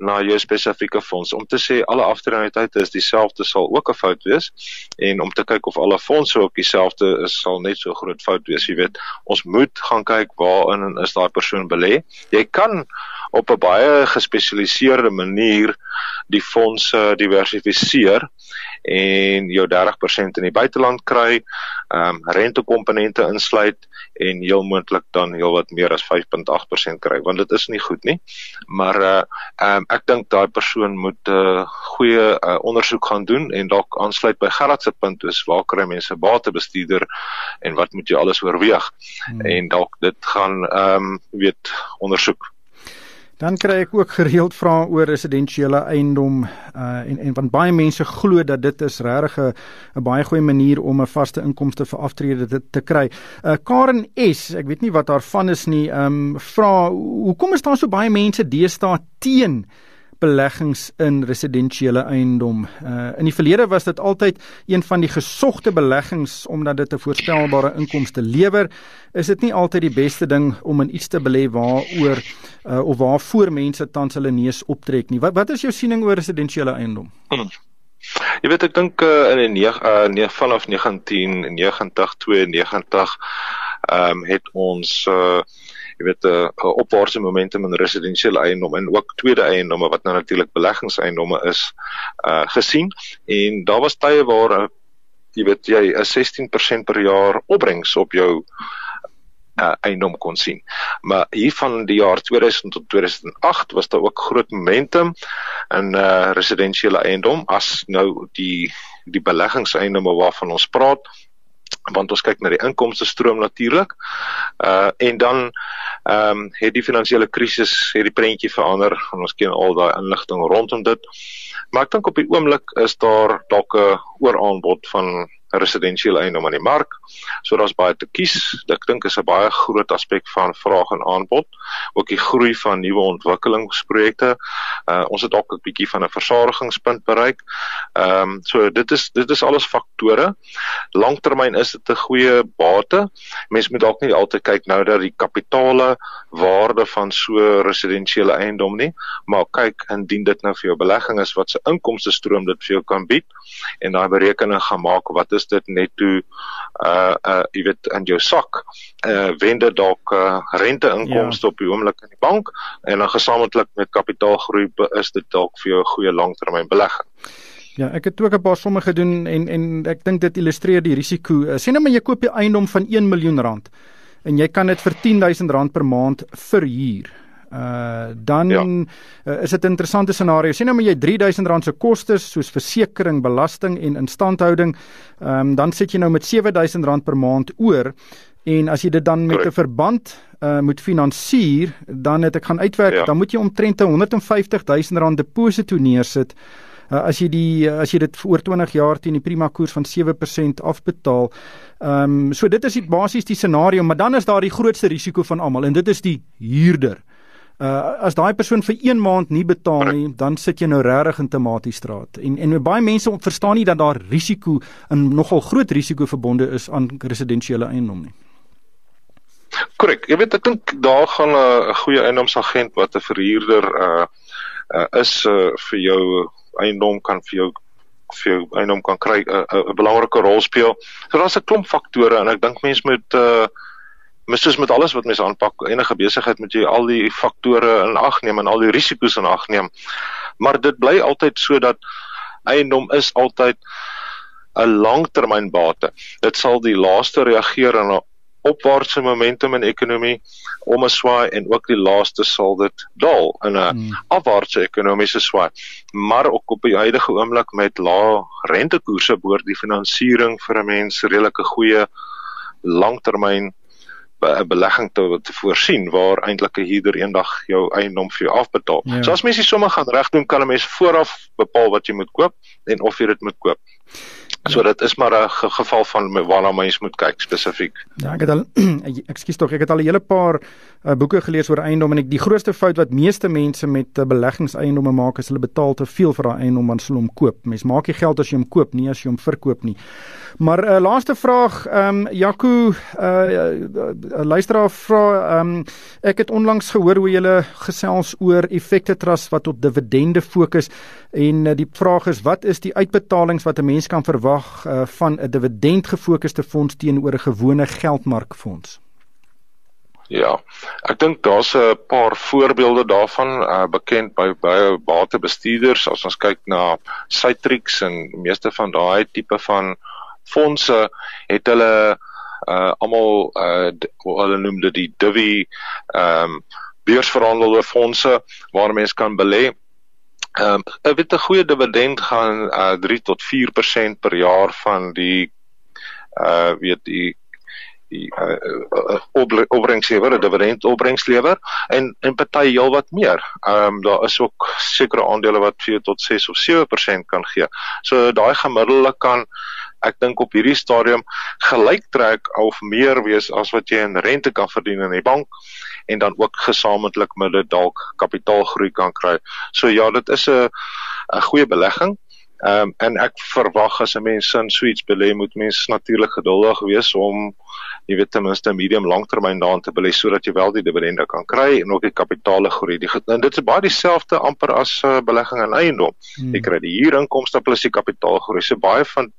na 0.00 0.20
jou 0.24 0.38
spesifieke 0.40 1.00
fonds. 1.04 1.32
Om 1.36 1.44
te 1.46 1.58
sê 1.60 1.80
alle 1.92 2.04
aftrekkingstye 2.08 2.82
is 2.82 2.92
dieselfde 2.94 3.44
sal 3.44 3.68
ook 3.76 3.90
'n 3.90 3.98
fout 4.02 4.22
wees. 4.24 4.50
En 4.98 5.20
om 5.20 5.30
te 5.30 5.44
kyk 5.44 5.66
of 5.66 5.78
alle 5.78 5.98
fondse 5.98 6.40
ook 6.40 6.54
dieselfde 6.54 7.22
is 7.24 7.40
sal 7.40 7.60
net 7.60 7.78
so 7.78 7.94
groot 7.94 8.22
fout 8.22 8.46
wees 8.46 8.66
jy 8.66 8.74
weet. 8.74 8.98
Ons 9.24 9.42
moet 9.42 9.72
gaan 9.88 10.04
kyk 10.04 10.32
waarin 10.36 10.98
is 10.98 11.12
daai 11.12 11.28
persoon 11.28 11.68
belê. 11.68 12.02
Jy 12.30 12.44
kan 12.50 12.86
op 13.30 13.50
'n 13.50 13.58
baie 13.58 14.06
gespesialiseerde 14.06 15.10
manier 15.10 15.76
die 16.26 16.42
fondse 16.42 17.14
diversifiseer 17.16 18.28
en 18.82 19.50
jou 19.52 19.66
30% 19.68 20.38
in 20.40 20.46
die 20.48 20.54
buiteland 20.54 21.04
kry, 21.04 21.42
ehm 21.90 22.16
um, 22.16 22.20
rentekomponente 22.32 23.22
insluit 23.22 23.88
en 24.20 24.40
heel 24.42 24.62
moontlik 24.62 25.04
dan 25.10 25.34
heelwat 25.34 25.70
meer 25.70 25.92
as 25.92 26.04
5.8% 26.06 27.00
kry 27.02 27.20
want 27.26 27.38
dit 27.38 27.52
is 27.56 27.66
nie 27.68 27.80
goed 27.80 28.04
nie. 28.04 28.18
Maar 28.66 29.00
uh 29.00 29.22
ehm 29.56 29.82
um, 29.82 29.86
ek 29.88 30.06
dink 30.06 30.28
daai 30.30 30.48
persoon 30.48 30.96
moet 30.96 31.28
'n 31.28 31.32
uh, 31.32 31.66
goeie 31.96 32.38
uh, 32.38 32.58
ondersoek 32.62 33.06
gaan 33.06 33.24
doen 33.24 33.50
en 33.50 33.68
dalk 33.68 33.98
aansluit 34.00 34.38
by 34.38 34.48
Gerard 34.48 34.82
se 34.82 34.92
punt 34.92 35.24
is 35.24 35.42
waar 35.44 35.64
kry 35.64 35.84
mense 35.84 36.16
batebestuurder 36.16 37.06
en 37.60 37.74
wat 37.74 37.92
moet 37.92 38.08
jy 38.08 38.16
alles 38.16 38.42
oorweeg 38.42 38.90
hmm. 39.26 39.40
en 39.40 39.68
dalk 39.68 39.96
dit 40.00 40.16
gaan 40.20 40.64
ehm 40.66 41.04
um, 41.04 41.20
weet 41.30 41.74
ondersoek. 41.98 42.52
Dan 43.40 43.56
kry 43.56 43.78
ek 43.86 43.94
ook 43.96 44.10
gereeld 44.12 44.52
vrae 44.52 44.82
oor 44.92 45.08
residensiële 45.08 45.78
eiendom 45.88 46.42
uh 46.44 46.88
en 47.08 47.16
en 47.24 47.36
want 47.38 47.50
baie 47.50 47.72
mense 47.72 48.04
glo 48.04 48.42
dat 48.44 48.60
dit 48.60 48.82
is 48.84 49.00
regtig 49.00 49.38
'n 49.96 50.02
baie 50.04 50.24
goeie 50.24 50.42
manier 50.44 50.80
om 50.80 51.00
'n 51.00 51.06
vaste 51.06 51.40
inkomste 51.40 51.86
vir 51.86 51.98
aftrede 51.98 52.46
te, 52.46 52.60
te 52.70 52.80
kry. 52.80 53.08
Uh 53.44 53.56
Karen 53.64 54.06
S, 54.14 54.50
ek 54.54 54.66
weet 54.66 54.82
nie 54.82 54.92
wat 54.92 55.06
daarvan 55.06 55.48
is 55.48 55.66
nie, 55.66 55.88
um 55.88 56.36
vra 56.38 56.90
hoekom 56.90 57.54
is 57.54 57.62
daar 57.62 57.76
so 57.76 57.88
baie 57.88 58.10
mense 58.10 58.44
deesdae 58.44 58.98
teen 59.18 59.64
beleggings 60.20 60.90
in 61.00 61.22
residensiële 61.24 62.02
eiendom. 62.04 62.66
Uh 62.84 63.10
in 63.18 63.28
die 63.28 63.34
verlede 63.34 63.66
was 63.66 63.84
dit 63.84 64.00
altyd 64.00 64.38
een 64.66 64.82
van 64.82 65.00
die 65.00 65.08
gesogte 65.08 65.72
beleggings 65.72 66.46
omdat 66.46 66.76
dit 66.76 66.92
'n 66.92 66.98
voorspelbare 66.98 67.72
inkomste 67.76 68.22
lewer. 68.22 68.70
Is 69.12 69.26
dit 69.26 69.40
nie 69.40 69.54
altyd 69.54 69.80
die 69.80 69.94
beste 69.94 70.26
ding 70.26 70.54
om 70.62 70.80
in 70.80 70.94
iets 70.94 71.08
te 71.08 71.20
belê 71.20 71.48
waaroor 71.50 72.22
uh 72.64 72.84
of 72.84 72.96
waarvoor 72.96 73.52
mense 73.52 73.90
tans 73.90 74.14
hulle 74.14 74.30
neus 74.30 74.64
optrek 74.64 75.10
nie? 75.10 75.20
Wat 75.20 75.34
wat 75.34 75.50
is 75.50 75.60
jou 75.60 75.72
siening 75.72 76.04
oor 76.04 76.14
residensiële 76.14 76.72
eiendom? 76.72 77.10
Hmm. 77.28 77.48
Jy 78.40 78.48
weet 78.48 78.62
ek 78.62 78.74
dink 78.74 79.02
uh, 79.04 79.30
in 79.30 79.54
die 79.54 79.66
9 79.68 80.18
uh, 80.18 80.28
vanaf 80.28 80.64
1990 80.66 82.14
92 82.16 83.16
ehm 83.80 84.10
um, 84.10 84.24
het 84.24 84.48
ons 84.52 85.06
uh 85.06 85.40
jy 86.00 86.06
weet 86.08 86.24
'n 86.24 86.32
uh, 86.32 86.48
uh, 86.64 86.74
opwaartse 86.80 87.20
momentum 87.20 87.64
in 87.68 87.76
residensiële 87.76 88.40
eiendom 88.40 88.74
en 88.76 88.88
ook 88.96 89.12
tweede 89.20 89.42
eiendomme 89.42 89.88
wat 89.92 90.02
nou 90.02 90.14
natuurlik 90.16 90.52
beleggingseiendomme 90.52 91.40
is 91.44 91.72
uh 92.24 92.44
gesien 92.56 92.88
en 93.26 93.64
daar 93.64 93.80
was 93.80 93.96
tye 93.96 94.24
waar 94.24 94.50
uh, 94.60 94.68
jy 95.36 95.44
weet 95.44 95.66
jy 95.66 95.84
'n 95.92 96.08
16% 96.80 96.84
per 96.84 97.00
jaar 97.00 97.42
opbrengs 97.46 97.96
op 97.96 98.12
jou 98.12 98.44
uh, 99.60 99.74
eiendom 99.80 100.16
kon 100.18 100.36
sien. 100.36 100.62
Maar 101.00 101.26
hier 101.30 101.52
van 101.52 101.84
die 101.84 102.00
jaar 102.00 102.20
2000 102.20 102.72
tot 102.72 102.88
2008 102.88 103.72
was 103.72 103.88
daar 103.88 104.00
ook 104.00 104.18
groot 104.18 104.50
momentum 104.50 105.14
in 105.68 105.94
uh 105.94 106.30
residensiële 106.32 106.98
eiendom 106.98 107.42
as 107.46 107.84
nou 107.86 108.28
die 108.32 108.72
die 109.04 109.22
beleggingseiendomme 109.22 110.14
waarvan 110.14 110.50
ons 110.50 110.66
praat 110.66 111.08
want 111.92 112.10
ons 112.10 112.22
kyk 112.22 112.40
na 112.40 112.50
die 112.52 112.60
inkomste 112.66 113.06
stroom 113.08 113.38
natuurlik. 113.40 113.94
Uh 114.64 114.90
en 114.96 115.16
dan 115.16 115.50
ehm 116.10 116.38
um, 116.38 116.48
het 116.58 116.74
die 116.74 116.82
finansiële 116.82 117.28
krisis 117.28 117.72
het 117.94 118.08
die 118.08 118.14
prentjie 118.14 118.50
verander 118.52 118.96
en 119.12 119.26
ons 119.26 119.34
ken 119.38 119.52
al 119.54 119.76
daai 119.78 119.92
inligting 119.98 120.42
rondom 120.52 120.82
dit. 120.82 121.10
Maar 121.70 121.86
ek 121.86 121.92
dink 121.94 122.08
op 122.10 122.18
die 122.18 122.28
oomblik 122.34 122.74
is 122.82 122.96
daar 122.96 123.36
dalk 123.52 123.76
'n 123.78 123.98
ooraanbod 124.26 124.88
van 124.90 125.28
residensiële 125.50 126.20
eiendom 126.20 126.44
aan 126.46 126.56
die 126.56 126.62
mark. 126.62 126.98
So 127.42 127.56
daar's 127.56 127.74
baie 127.74 127.96
te 127.96 128.06
kies. 128.06 128.36
Ek 128.70 128.86
dink 128.86 129.04
is 129.04 129.18
'n 129.18 129.24
baie 129.24 129.50
groot 129.50 129.92
aspek 129.92 130.28
van 130.28 130.54
vraag 130.54 130.90
en 130.90 131.04
aanbod, 131.06 131.46
ook 131.94 132.08
die 132.08 132.18
groei 132.18 132.54
van 132.54 132.80
nuwe 132.80 133.00
ontwikkelingsprojekte. 133.00 134.36
Uh 134.86 135.04
ons 135.08 135.22
het 135.22 135.30
dalk 135.30 135.52
'n 135.52 135.60
bietjie 135.62 135.88
van 135.88 136.04
'n 136.04 136.08
versadigingspunt 136.08 137.04
bereik. 137.04 137.42
Ehm 137.92 138.30
um, 138.30 138.38
so 138.42 138.70
dit 138.70 138.90
is 138.90 139.10
dit 139.10 139.30
is 139.30 139.42
alles 139.42 139.66
faktore. 139.66 140.36
Langtermyn 140.90 141.54
is 141.54 141.72
dit 141.72 141.88
'n 141.90 141.96
goeie 141.96 142.44
bate. 142.56 143.10
Mense 143.48 143.68
moet 143.70 143.80
dalk 143.80 144.00
nie 144.00 144.14
altyd 144.14 144.42
kyk 144.42 144.66
nou 144.66 144.84
dat 144.84 145.00
die 145.00 145.14
kapitale 145.16 145.96
waarde 146.30 146.86
van 146.86 147.10
so 147.10 147.60
residensiële 147.60 148.32
eiendom 148.32 148.76
nie, 148.76 148.92
maar 149.24 149.44
kyk 149.50 149.84
indien 149.88 150.24
dit 150.24 150.42
nou 150.42 150.54
vir 150.54 150.70
jou 150.70 150.76
belegging 150.76 151.20
is 151.20 151.32
wat 151.32 151.50
se 151.50 151.60
inkomste 151.64 152.12
stroom 152.12 152.46
dit 152.46 152.64
vir 152.64 152.74
jou 152.76 152.82
kan 152.84 153.06
bied 153.06 153.26
en 153.78 153.92
daai 153.92 154.08
berekening 154.08 154.62
gaan 154.62 154.80
maak 154.80 155.08
wat 155.16 155.32
is 155.32 155.39
dit 155.46 155.68
net 155.68 155.90
toe 155.96 156.22
uh 156.86 157.14
uh 157.28 157.42
jy 157.52 157.62
weet 157.62 157.90
in 157.96 158.04
jou 158.04 158.18
sak 158.18 158.62
uh 159.06 159.30
wende 159.40 159.70
dalk 159.72 160.12
uh, 160.12 160.40
renteinkomste 160.52 161.46
ja. 161.46 161.50
op 161.50 161.58
die 161.58 161.68
oomblik 161.68 162.02
in 162.02 162.08
die 162.08 162.20
bank 162.20 162.50
en 162.82 162.98
dan 162.98 163.08
gesamentlik 163.08 163.68
met 163.76 163.90
kapitaalgroei 163.90 164.68
is 165.00 165.12
dit 165.12 165.24
dalk 165.30 165.58
vir 165.62 165.72
jou 165.72 165.80
'n 165.80 165.92
goeie 165.94 166.12
langtermyn 166.12 166.68
belegging. 166.68 167.08
Ja, 167.76 167.88
ek 167.94 168.04
het 168.04 168.20
ook 168.20 168.34
'n 168.34 168.42
paar 168.42 168.56
somme 168.56 168.80
gedoen 168.80 169.26
en 169.26 169.48
en 169.48 169.86
ek 169.86 170.04
dink 170.04 170.20
dit 170.20 170.36
illustreer 170.36 170.82
die 170.82 170.94
risiko. 170.94 171.34
Uh, 171.34 171.56
sien 171.56 171.72
nou 171.72 171.82
maar 171.82 171.92
jy 171.92 172.00
koop 172.00 172.24
'n 172.24 172.34
eiendom 172.34 172.68
van 172.68 172.86
1 172.88 173.08
miljoen 173.08 173.40
rand 173.40 173.70
en 174.24 174.38
jy 174.38 174.48
kan 174.48 174.66
dit 174.66 174.80
vir 174.80 174.94
10000 175.02 175.50
rand 175.50 175.72
per 175.72 175.84
maand 175.84 176.24
verhuur. 176.30 177.10
Uh 177.50 178.14
dan 178.14 178.48
ja. 178.48 178.62
uh, 179.24 179.42
is 179.42 179.50
dit 179.50 179.64
'n 179.64 179.66
interessante 179.66 180.12
scenario. 180.12 180.52
Sien 180.52 180.66
nou 180.66 180.76
maar 180.76 180.84
jy 180.84 180.94
R3000 180.94 181.62
se 181.62 181.72
kostes 181.72 182.30
soos 182.30 182.50
versekerings, 182.50 183.20
belasting 183.20 183.78
en 183.78 183.96
instandhouding, 183.96 184.76
ehm 185.18 185.38
um, 185.38 185.54
dan 185.54 185.72
sit 185.72 185.92
jy 185.92 185.98
nou 185.98 186.10
met 186.10 186.24
R7000 186.24 187.04
per 187.04 187.16
maand 187.16 187.52
oor 187.56 187.94
en 188.44 188.68
as 188.68 188.82
jy 188.82 188.90
dit 188.90 189.04
dan 189.04 189.26
met 189.26 189.46
'n 189.46 189.52
verband 189.52 190.18
uh 190.40 190.60
moet 190.60 190.80
finansier, 190.80 191.74
dan 191.86 192.22
het 192.22 192.36
ek 192.36 192.44
gaan 192.44 192.60
uitwerk, 192.60 192.94
ja. 192.94 193.04
dan 193.04 193.16
moet 193.16 193.32
jy 193.32 193.38
omtrent 193.38 193.80
150000 193.80 194.98
rand 194.98 195.16
deposito 195.16 195.76
neersit. 195.76 196.34
Uh, 196.90 196.98
as 196.98 197.18
jy 197.18 197.28
die 197.28 197.70
as 197.70 197.90
jy 197.90 197.98
dit 197.98 198.16
oor 198.24 198.38
20 198.38 198.72
jaar 198.72 198.98
teen 198.98 199.12
die 199.12 199.20
prima 199.20 199.48
koers 199.48 199.72
van 199.72 199.84
7% 199.84 200.62
afbetaal. 200.62 201.32
Ehm 201.78 202.02
um, 202.02 202.32
so 202.32 202.48
dit 202.48 202.64
is 202.64 202.72
die 202.72 202.86
basies 202.88 203.24
die 203.24 203.36
scenario, 203.36 203.82
maar 203.82 203.96
dan 203.96 204.14
is 204.14 204.24
daar 204.24 204.40
die 204.40 204.50
grootste 204.50 204.86
risiko 204.86 205.22
van 205.22 205.40
almal 205.40 205.64
en 205.64 205.72
dit 205.72 205.88
is 205.88 206.00
die 206.00 206.22
huurder. 206.38 206.96
Uh 206.96 207.19
as 207.60 208.14
daai 208.16 208.32
persoon 208.34 208.62
vir 208.64 208.76
1 208.80 209.00
maand 209.00 209.30
nie 209.30 209.44
betaal 209.44 209.92
nie, 209.92 210.06
dan 210.16 210.36
sit 210.40 210.62
jy 210.62 210.66
nou 210.66 210.80
regtig 210.82 211.18
in 211.18 211.28
Tomatiestraat. 211.28 212.20
En 212.24 212.38
en 212.38 212.62
baie 212.62 212.80
mense 212.80 213.10
verstaan 213.20 213.56
nie 213.60 213.64
dat 213.68 213.78
daar 213.78 214.00
risiko 214.10 214.60
en 214.88 215.08
nogal 215.14 215.40
groot 215.40 215.70
risiko 215.70 216.06
verbonde 216.06 216.48
is 216.56 216.70
aan 216.70 216.88
residensiële 216.98 217.66
eiendom 217.66 218.02
nie. 218.02 218.14
Korrek. 219.76 220.06
Jy 220.08 220.16
weet 220.16 220.34
ek 220.38 220.44
dink 220.44 220.72
daar 220.82 221.06
gaan 221.06 221.34
'n 221.36 221.74
goeie 221.84 222.00
eiendomsagent 222.00 222.74
wat 222.74 222.94
'n 222.94 223.00
verhuurder 223.00 223.64
uh, 223.86 224.06
uh 224.74 224.86
is 225.00 225.24
uh, 225.26 225.50
vir 225.68 225.78
jou 225.78 226.30
eiendom 226.62 227.00
kan 227.00 227.20
vir 227.28 227.36
jou 227.36 227.52
vir 228.14 228.32
jou 228.32 228.46
eiendom 228.56 228.80
kan 228.82 228.98
kry 228.98 229.20
'n 229.20 229.28
uh, 229.28 229.68
'n 229.68 229.76
belangrike 229.76 230.20
rol 230.20 230.40
speel. 230.40 230.76
So 231.10 231.18
daar's 231.18 231.36
'n 231.36 231.44
klomp 231.44 231.66
faktore 231.66 232.16
en 232.16 232.28
ek 232.28 232.40
dink 232.40 232.62
mense 232.62 232.80
moet 232.84 233.14
uh 233.14 233.46
mis 234.30 234.42
soos 234.44 234.58
met 234.62 234.70
alles 234.70 234.94
wat 234.96 235.08
mense 235.08 235.24
aanpak, 235.24 235.66
enige 235.68 235.96
besigheid 235.98 236.38
moet 236.38 236.54
jy 236.54 236.64
al 236.66 236.86
die 236.90 237.10
faktore 237.10 237.80
in 237.88 237.98
ag 238.00 238.20
neem 238.26 238.38
en 238.42 238.50
al 238.50 238.62
die 238.62 238.72
risiko's 238.74 239.18
in 239.20 239.28
ag 239.28 239.48
neem. 239.48 239.70
Maar 240.38 240.60
dit 240.60 240.78
bly 240.78 240.98
altyd 241.04 241.38
so 241.38 241.58
dat 241.58 241.78
eiendom 242.48 242.90
is 242.96 243.10
altyd 243.14 243.58
'n 244.54 244.80
langtermynbate. 244.82 245.92
Dit 246.20 246.36
sal 246.36 246.60
die 246.60 246.76
laaste 246.76 247.22
reageer 247.22 247.76
en 247.76 248.00
opwaartse 248.42 249.02
momentum 249.04 249.54
in 249.54 249.62
ekonomie 249.62 250.20
om 250.64 250.84
'n 250.84 250.88
swaai 250.88 251.28
en 251.28 251.52
ook 251.52 251.66
die 251.66 251.76
laaste 251.76 252.24
sal 252.24 252.56
dit 252.56 252.86
daal 252.94 253.36
in 253.44 253.56
'n 253.56 253.76
hmm. 253.76 253.98
afwaartse 254.08 254.62
ekonomiese 254.62 255.20
swaai. 255.20 255.50
Maar 255.92 256.30
ook 256.30 256.50
op 256.50 256.62
die 256.62 256.76
huidige 256.76 257.12
oomblik 257.12 257.52
met 257.52 257.78
lae 257.78 258.24
rentekoerse 258.42 259.16
behoort 259.16 259.44
die 259.44 259.60
finansiering 259.62 260.40
vir 260.40 260.58
'n 260.58 260.66
mens 260.66 261.02
redelike 261.02 261.44
goeie 261.44 261.86
langtermyn 262.62 263.54
be 264.20 264.44
belegging 264.46 264.90
te, 264.92 265.18
te 265.22 265.32
voorsien 265.32 265.90
waar 265.90 266.22
eintlik 266.28 266.58
'n 266.58 266.68
huurder 266.70 266.96
eendag 266.96 267.30
jou 267.46 267.68
eiendom 267.74 268.10
vir 268.10 268.26
jou 268.26 268.38
afbetaal. 268.38 268.82
Ja. 268.84 269.02
So 269.02 269.12
as 269.12 269.22
mens 269.22 269.36
dit 269.36 269.44
sommer 269.44 269.70
gaan 269.70 269.88
regdoen, 269.88 270.26
kan 270.26 270.40
'n 270.40 270.46
mens 270.46 270.64
vooraf 270.64 271.28
bepaal 271.36 271.70
wat 271.70 271.86
jy 271.86 271.94
moet 271.94 272.10
koop 272.12 272.34
en 272.64 272.80
of 272.80 272.98
jy 272.98 273.06
dit 273.06 273.20
moet 273.20 273.38
koop. 273.38 273.58
So 274.50 274.62
dit 274.62 274.80
is 274.80 274.94
maar 274.94 275.12
'n 275.12 275.28
ge 275.28 275.50
geval 275.50 275.84
van 275.84 276.26
waarna 276.26 276.52
mens 276.52 276.78
moet 276.78 276.96
kyk 276.96 277.20
spesifiek. 277.20 277.86
Ja, 277.96 278.14
ek 278.14 278.20
het 278.20 278.30
al 278.30 278.44
ekskuus 279.12 279.36
tog, 279.36 279.52
ek 279.52 279.60
het 279.60 279.70
al 279.70 279.78
'n 279.78 279.84
hele 279.84 280.00
paar 280.00 280.40
uh, 280.40 280.94
boeke 280.94 281.20
gelees 281.20 281.50
oor 281.50 281.58
eiendom 281.58 281.92
en 281.92 281.98
ek 281.98 282.10
die 282.10 282.18
grootste 282.18 282.52
fout 282.52 282.76
wat 282.76 282.90
meeste 282.90 283.28
mense 283.28 283.66
met 283.66 283.98
uh, 283.98 284.04
beleggingseiendomme 284.04 284.92
maak 284.92 285.18
is 285.18 285.28
hulle 285.28 285.40
betaal 285.40 285.74
te 285.74 285.86
veel 285.86 286.12
vir 286.12 286.24
daai 286.24 286.40
eiendom 286.40 286.66
wanneer 286.66 286.86
hulle 286.86 287.00
hom 287.00 287.14
koop. 287.14 287.36
Mens 287.44 287.64
maak 287.64 287.86
nie 287.86 287.94
geld 287.94 288.20
as 288.20 288.30
jy 288.30 288.36
hom 288.36 288.48
koop 288.48 288.74
nie, 288.74 288.88
as 288.88 289.02
jy 289.02 289.10
hom 289.10 289.18
verkoop 289.18 289.62
nie. 289.62 289.76
Maar 290.38 290.64
uh, 290.64 290.80
laaste 290.80 291.14
vraag, 291.14 291.66
ehm 291.66 292.06
um, 292.06 292.12
Jaco, 292.12 292.48
'n 292.48 292.74
uh, 293.00 293.52
uh, 293.60 294.24
luisteraar 294.24 294.70
vra, 294.70 295.04
ehm 295.38 295.56
um, 295.56 295.64
ek 296.00 296.18
het 296.18 296.30
onlangs 296.30 296.70
gehoor 296.70 296.96
hoe 296.96 297.10
jy 297.10 297.42
gesels 297.66 298.14
oor 298.18 298.46
effekte 298.50 298.96
trust 298.96 299.28
wat 299.30 299.46
op 299.46 299.60
dividende 299.60 300.20
fokus 300.20 300.70
en 301.10 301.46
uh, 301.46 301.54
die 301.54 301.68
vraag 301.72 302.06
is 302.06 302.22
wat 302.22 302.44
is 302.44 302.60
die 302.60 302.74
uitbetalings 302.74 303.44
wat 303.44 303.58
'n 303.58 303.64
mens 303.64 303.86
kan 303.86 304.04
verwag 304.04 304.39
verwag 304.40 304.64
uh, 304.66 304.86
van 304.86 305.18
'n 305.20 305.30
dividend 305.30 305.86
gefokusde 305.86 306.42
fonds 306.42 306.76
teenoor 306.76 307.12
'n 307.12 307.18
gewone 307.18 307.66
geldmarkfonds? 307.66 308.80
Ja. 310.08 310.42
Ek 310.82 310.98
dink 310.98 311.22
daar's 311.22 311.54
'n 311.54 311.78
paar 311.86 312.16
voorbeelde 312.16 312.84
daarvan 312.84 313.42
uh, 313.42 313.66
bekend 313.66 314.14
by 314.14 314.34
baie 314.40 314.78
batebestuurders 314.78 315.88
as 315.88 316.04
ons 316.04 316.16
kyk 316.16 316.38
na 316.44 316.78
Citrix 317.08 317.80
en 317.80 318.10
meeste 318.22 318.50
van 318.52 318.70
daai 318.70 319.06
tipe 319.12 319.38
van 319.38 319.76
fondse 320.24 320.90
het 321.26 321.46
hulle 321.46 321.98
uh 322.48 322.72
almal 322.78 323.30
uh 323.36 323.70
hulle 324.02 324.38
noem 324.38 324.60
dit 324.60 324.74
die 324.74 324.94
Divi 324.96 325.46
ehm 325.94 326.24
um, 326.24 326.44
beursverhandelde 326.84 327.62
fondse 327.62 328.22
waar 328.52 328.72
mense 328.72 328.94
kan 328.94 329.16
belê 329.16 329.52
Ehm 330.38 330.54
um, 330.54 330.62
'n 330.82 330.94
witte 330.94 331.18
goeie 331.18 331.44
dividend 331.44 332.00
gaan 332.00 332.46
uh, 332.54 332.72
3 332.80 333.02
tot 333.02 333.22
4% 333.22 333.98
per 334.00 334.14
jaar 334.14 334.52
van 334.62 334.92
die 334.92 335.32
uh 336.20 336.52
weet 336.58 336.84
die 336.84 337.16
die 337.90 338.06
uh, 338.22 338.38
uh 338.70 339.46
opbrengslewer, 339.48 340.20
dividend 340.20 340.64
opbrengslewer 340.64 341.38
en 341.66 341.96
en 342.00 342.14
party 342.14 342.46
heel 342.50 342.70
wat 342.70 342.90
meer. 342.90 343.18
Ehm 343.40 343.64
um, 343.64 343.80
daar 343.82 344.04
is 344.04 344.20
ook 344.20 344.48
sekere 344.58 345.06
aandele 345.06 345.38
wat 345.38 345.54
4 345.56 345.80
tot 345.80 346.00
6 346.00 346.28
of 346.28 346.38
7% 346.50 347.04
kan 347.06 347.26
gee. 347.26 347.46
So 347.82 348.12
daai 348.12 348.34
gemiddelde 348.34 348.94
kan 348.98 349.26
ek 349.80 349.96
dink 349.98 350.20
op 350.20 350.32
hierdie 350.36 350.54
stadium 350.54 351.02
gelyk 351.50 351.86
trek 351.90 352.28
of 352.38 352.60
meer 352.60 353.02
wees 353.02 353.30
as 353.32 353.50
wat 353.56 353.72
jy 353.72 353.80
in 353.88 353.96
rente 353.96 354.32
kan 354.32 354.48
verdien 354.52 354.82
in 354.84 354.92
die 354.94 355.04
bank 355.04 355.26
en 355.90 355.98
dan 355.98 356.14
ook 356.16 356.36
gesamentlik 356.46 357.14
met 357.14 357.32
dit 357.32 357.50
dalk 357.50 357.82
kapitaalgroei 357.96 358.70
kan 358.70 358.92
kry. 358.92 359.18
So 359.50 359.68
ja, 359.68 359.90
dit 359.90 360.08
is 360.08 360.28
'n 360.28 360.48
'n 361.16 361.22
goeie 361.28 361.46
belegging. 361.46 361.98
Ehm 362.40 362.62
um, 362.62 362.74
en 362.76 362.96
ek 362.96 363.18
verwag 363.32 363.80
as 363.80 363.94
'n 363.96 364.02
mens 364.02 364.34
in 364.34 364.50
suits 364.50 364.84
belê 364.84 365.14
moet 365.14 365.34
mens 365.34 365.66
natuurlik 365.66 366.12
geduldig 366.12 366.60
wees 366.60 366.94
om 366.94 367.34
jy 367.90 367.96
weet 367.98 368.10
ten 368.14 368.22
minste 368.22 368.52
medium 368.54 368.86
langtermyn 368.86 369.40
daarin 369.42 369.62
te 369.64 369.72
belê 369.74 369.90
sodat 369.94 370.26
jy 370.26 370.34
wel 370.36 370.52
die 370.54 370.62
dividende 370.62 371.06
kan 371.10 371.24
kry 371.30 371.60
en 371.60 371.72
ook 371.74 371.82
die 371.82 371.94
kapitaale 372.00 372.50
groei. 372.54 372.78
Die 372.78 372.90
en 373.10 373.24
dit 373.24 373.38
is 373.38 373.44
baie 373.44 373.64
dieselfde 373.64 374.18
amper 374.18 374.52
as 374.54 374.82
'n 374.84 374.88
uh, 374.88 375.00
belegging 375.00 375.42
in 375.42 375.56
eiendom. 375.58 375.94
Hmm. 376.16 376.34
Jy 376.34 376.40
kry 376.40 376.60
die 376.62 376.76
huurinkomste 376.78 377.40
plus 377.40 377.62
die 377.66 377.74
kapitaalgroei. 377.74 378.42
So 378.42 378.56
baie 378.56 378.84
van 378.84 379.10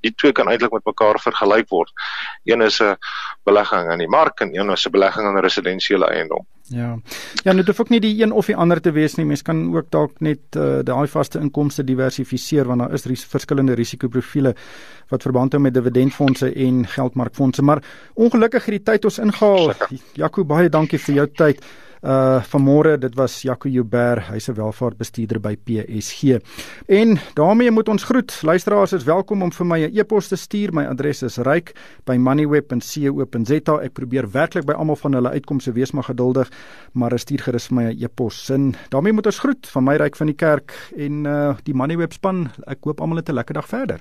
die 0.00 0.14
twee 0.14 0.32
kan 0.32 0.48
eintlik 0.48 0.72
met 0.72 0.86
mekaar 0.86 1.18
vergelyk 1.18 1.68
word. 1.70 1.90
Een 2.44 2.62
is 2.62 2.80
'n 2.80 2.96
belegging 3.44 3.92
in 3.92 3.98
die 3.98 4.08
mark 4.08 4.40
en 4.40 4.54
een 4.54 4.70
is 4.70 4.86
'n 4.86 4.92
belegging 4.92 5.26
in 5.28 5.42
residensiële 5.42 6.06
eiendom. 6.06 6.46
Ja. 6.70 6.98
Ja, 7.42 7.52
nou 7.52 7.56
dit 7.56 7.66
hoef 7.66 7.80
ook 7.80 7.90
nie 7.90 8.00
die 8.02 8.12
een 8.22 8.32
of 8.32 8.46
die 8.46 8.56
ander 8.56 8.80
te 8.80 8.92
wees 8.94 9.16
nie. 9.18 9.26
Mens 9.26 9.42
kan 9.42 9.62
ook 9.74 9.90
dalk 9.90 10.20
net 10.22 10.56
uh, 10.56 10.80
daai 10.86 11.08
vaste 11.10 11.40
inkomste 11.42 11.84
diversifiseer 11.84 12.68
want 12.70 12.84
daar 12.84 12.94
is 12.94 13.08
ris 13.10 13.24
verskillende 13.26 13.74
risikoprofiele 13.78 14.54
wat 15.10 15.26
verband 15.26 15.56
hou 15.56 15.62
met 15.62 15.74
dividendfondse 15.74 16.52
en 16.52 16.84
geldmarkfondse. 16.86 17.62
Maar 17.66 17.82
ongelukkig 18.14 18.70
het 18.70 18.78
die 18.78 18.84
tyd 18.92 19.10
ons 19.10 19.18
ingehaal. 19.18 19.72
Jaco, 20.14 20.44
baie 20.46 20.70
dankie 20.70 21.00
vir 21.02 21.22
jou 21.22 21.28
tyd. 21.42 21.64
Uh 22.00 22.40
vanmôre, 22.48 22.96
dit 22.98 23.14
was 23.14 23.42
Jaco 23.42 23.68
Jouber, 23.68 24.32
hy's 24.32 24.48
'n 24.48 24.54
welvaartbestuurder 24.54 25.40
by 25.40 25.56
PSG. 25.56 26.22
En 26.86 27.18
daarmee 27.34 27.70
moet 27.70 27.88
ons 27.88 28.04
groet. 28.04 28.42
Luisteraars 28.42 28.92
is 28.92 29.04
welkom 29.04 29.42
om 29.42 29.52
vir 29.52 29.66
my 29.66 29.84
'n 29.84 29.98
e-pos 29.98 30.28
te 30.28 30.36
stuur. 30.36 30.72
My 30.72 30.84
adres 30.84 31.22
is 31.22 31.36
ryk@moneyweb.co.za. 31.36 33.80
Ek 33.82 33.92
probeer 33.92 34.30
werklik 34.30 34.64
by 34.64 34.72
almal 34.72 34.96
van 34.96 35.12
hulle 35.12 35.30
uitkomste 35.30 35.72
wees 35.72 35.90
maar 35.90 36.04
geduldig, 36.04 36.50
maar 36.92 37.18
stuur 37.18 37.38
gerus 37.38 37.66
vir 37.66 37.76
my 37.76 37.84
'n 37.84 38.02
e-pos. 38.02 38.44
Sin. 38.44 38.74
Daarmee 38.88 39.12
moet 39.12 39.26
ons 39.26 39.38
groet 39.38 39.68
van 39.68 39.84
my 39.84 39.96
ryk 39.96 40.16
van 40.16 40.26
die 40.26 40.36
kerk 40.36 40.90
en 40.96 41.26
uh 41.26 41.54
die 41.64 41.74
Moneyweb 41.74 42.12
span. 42.12 42.50
Ek 42.66 42.78
hoop 42.80 43.00
almal 43.00 43.16
het 43.16 43.28
'n 43.28 43.34
lekker 43.34 43.54
dag 43.54 43.68
verder. 43.68 44.00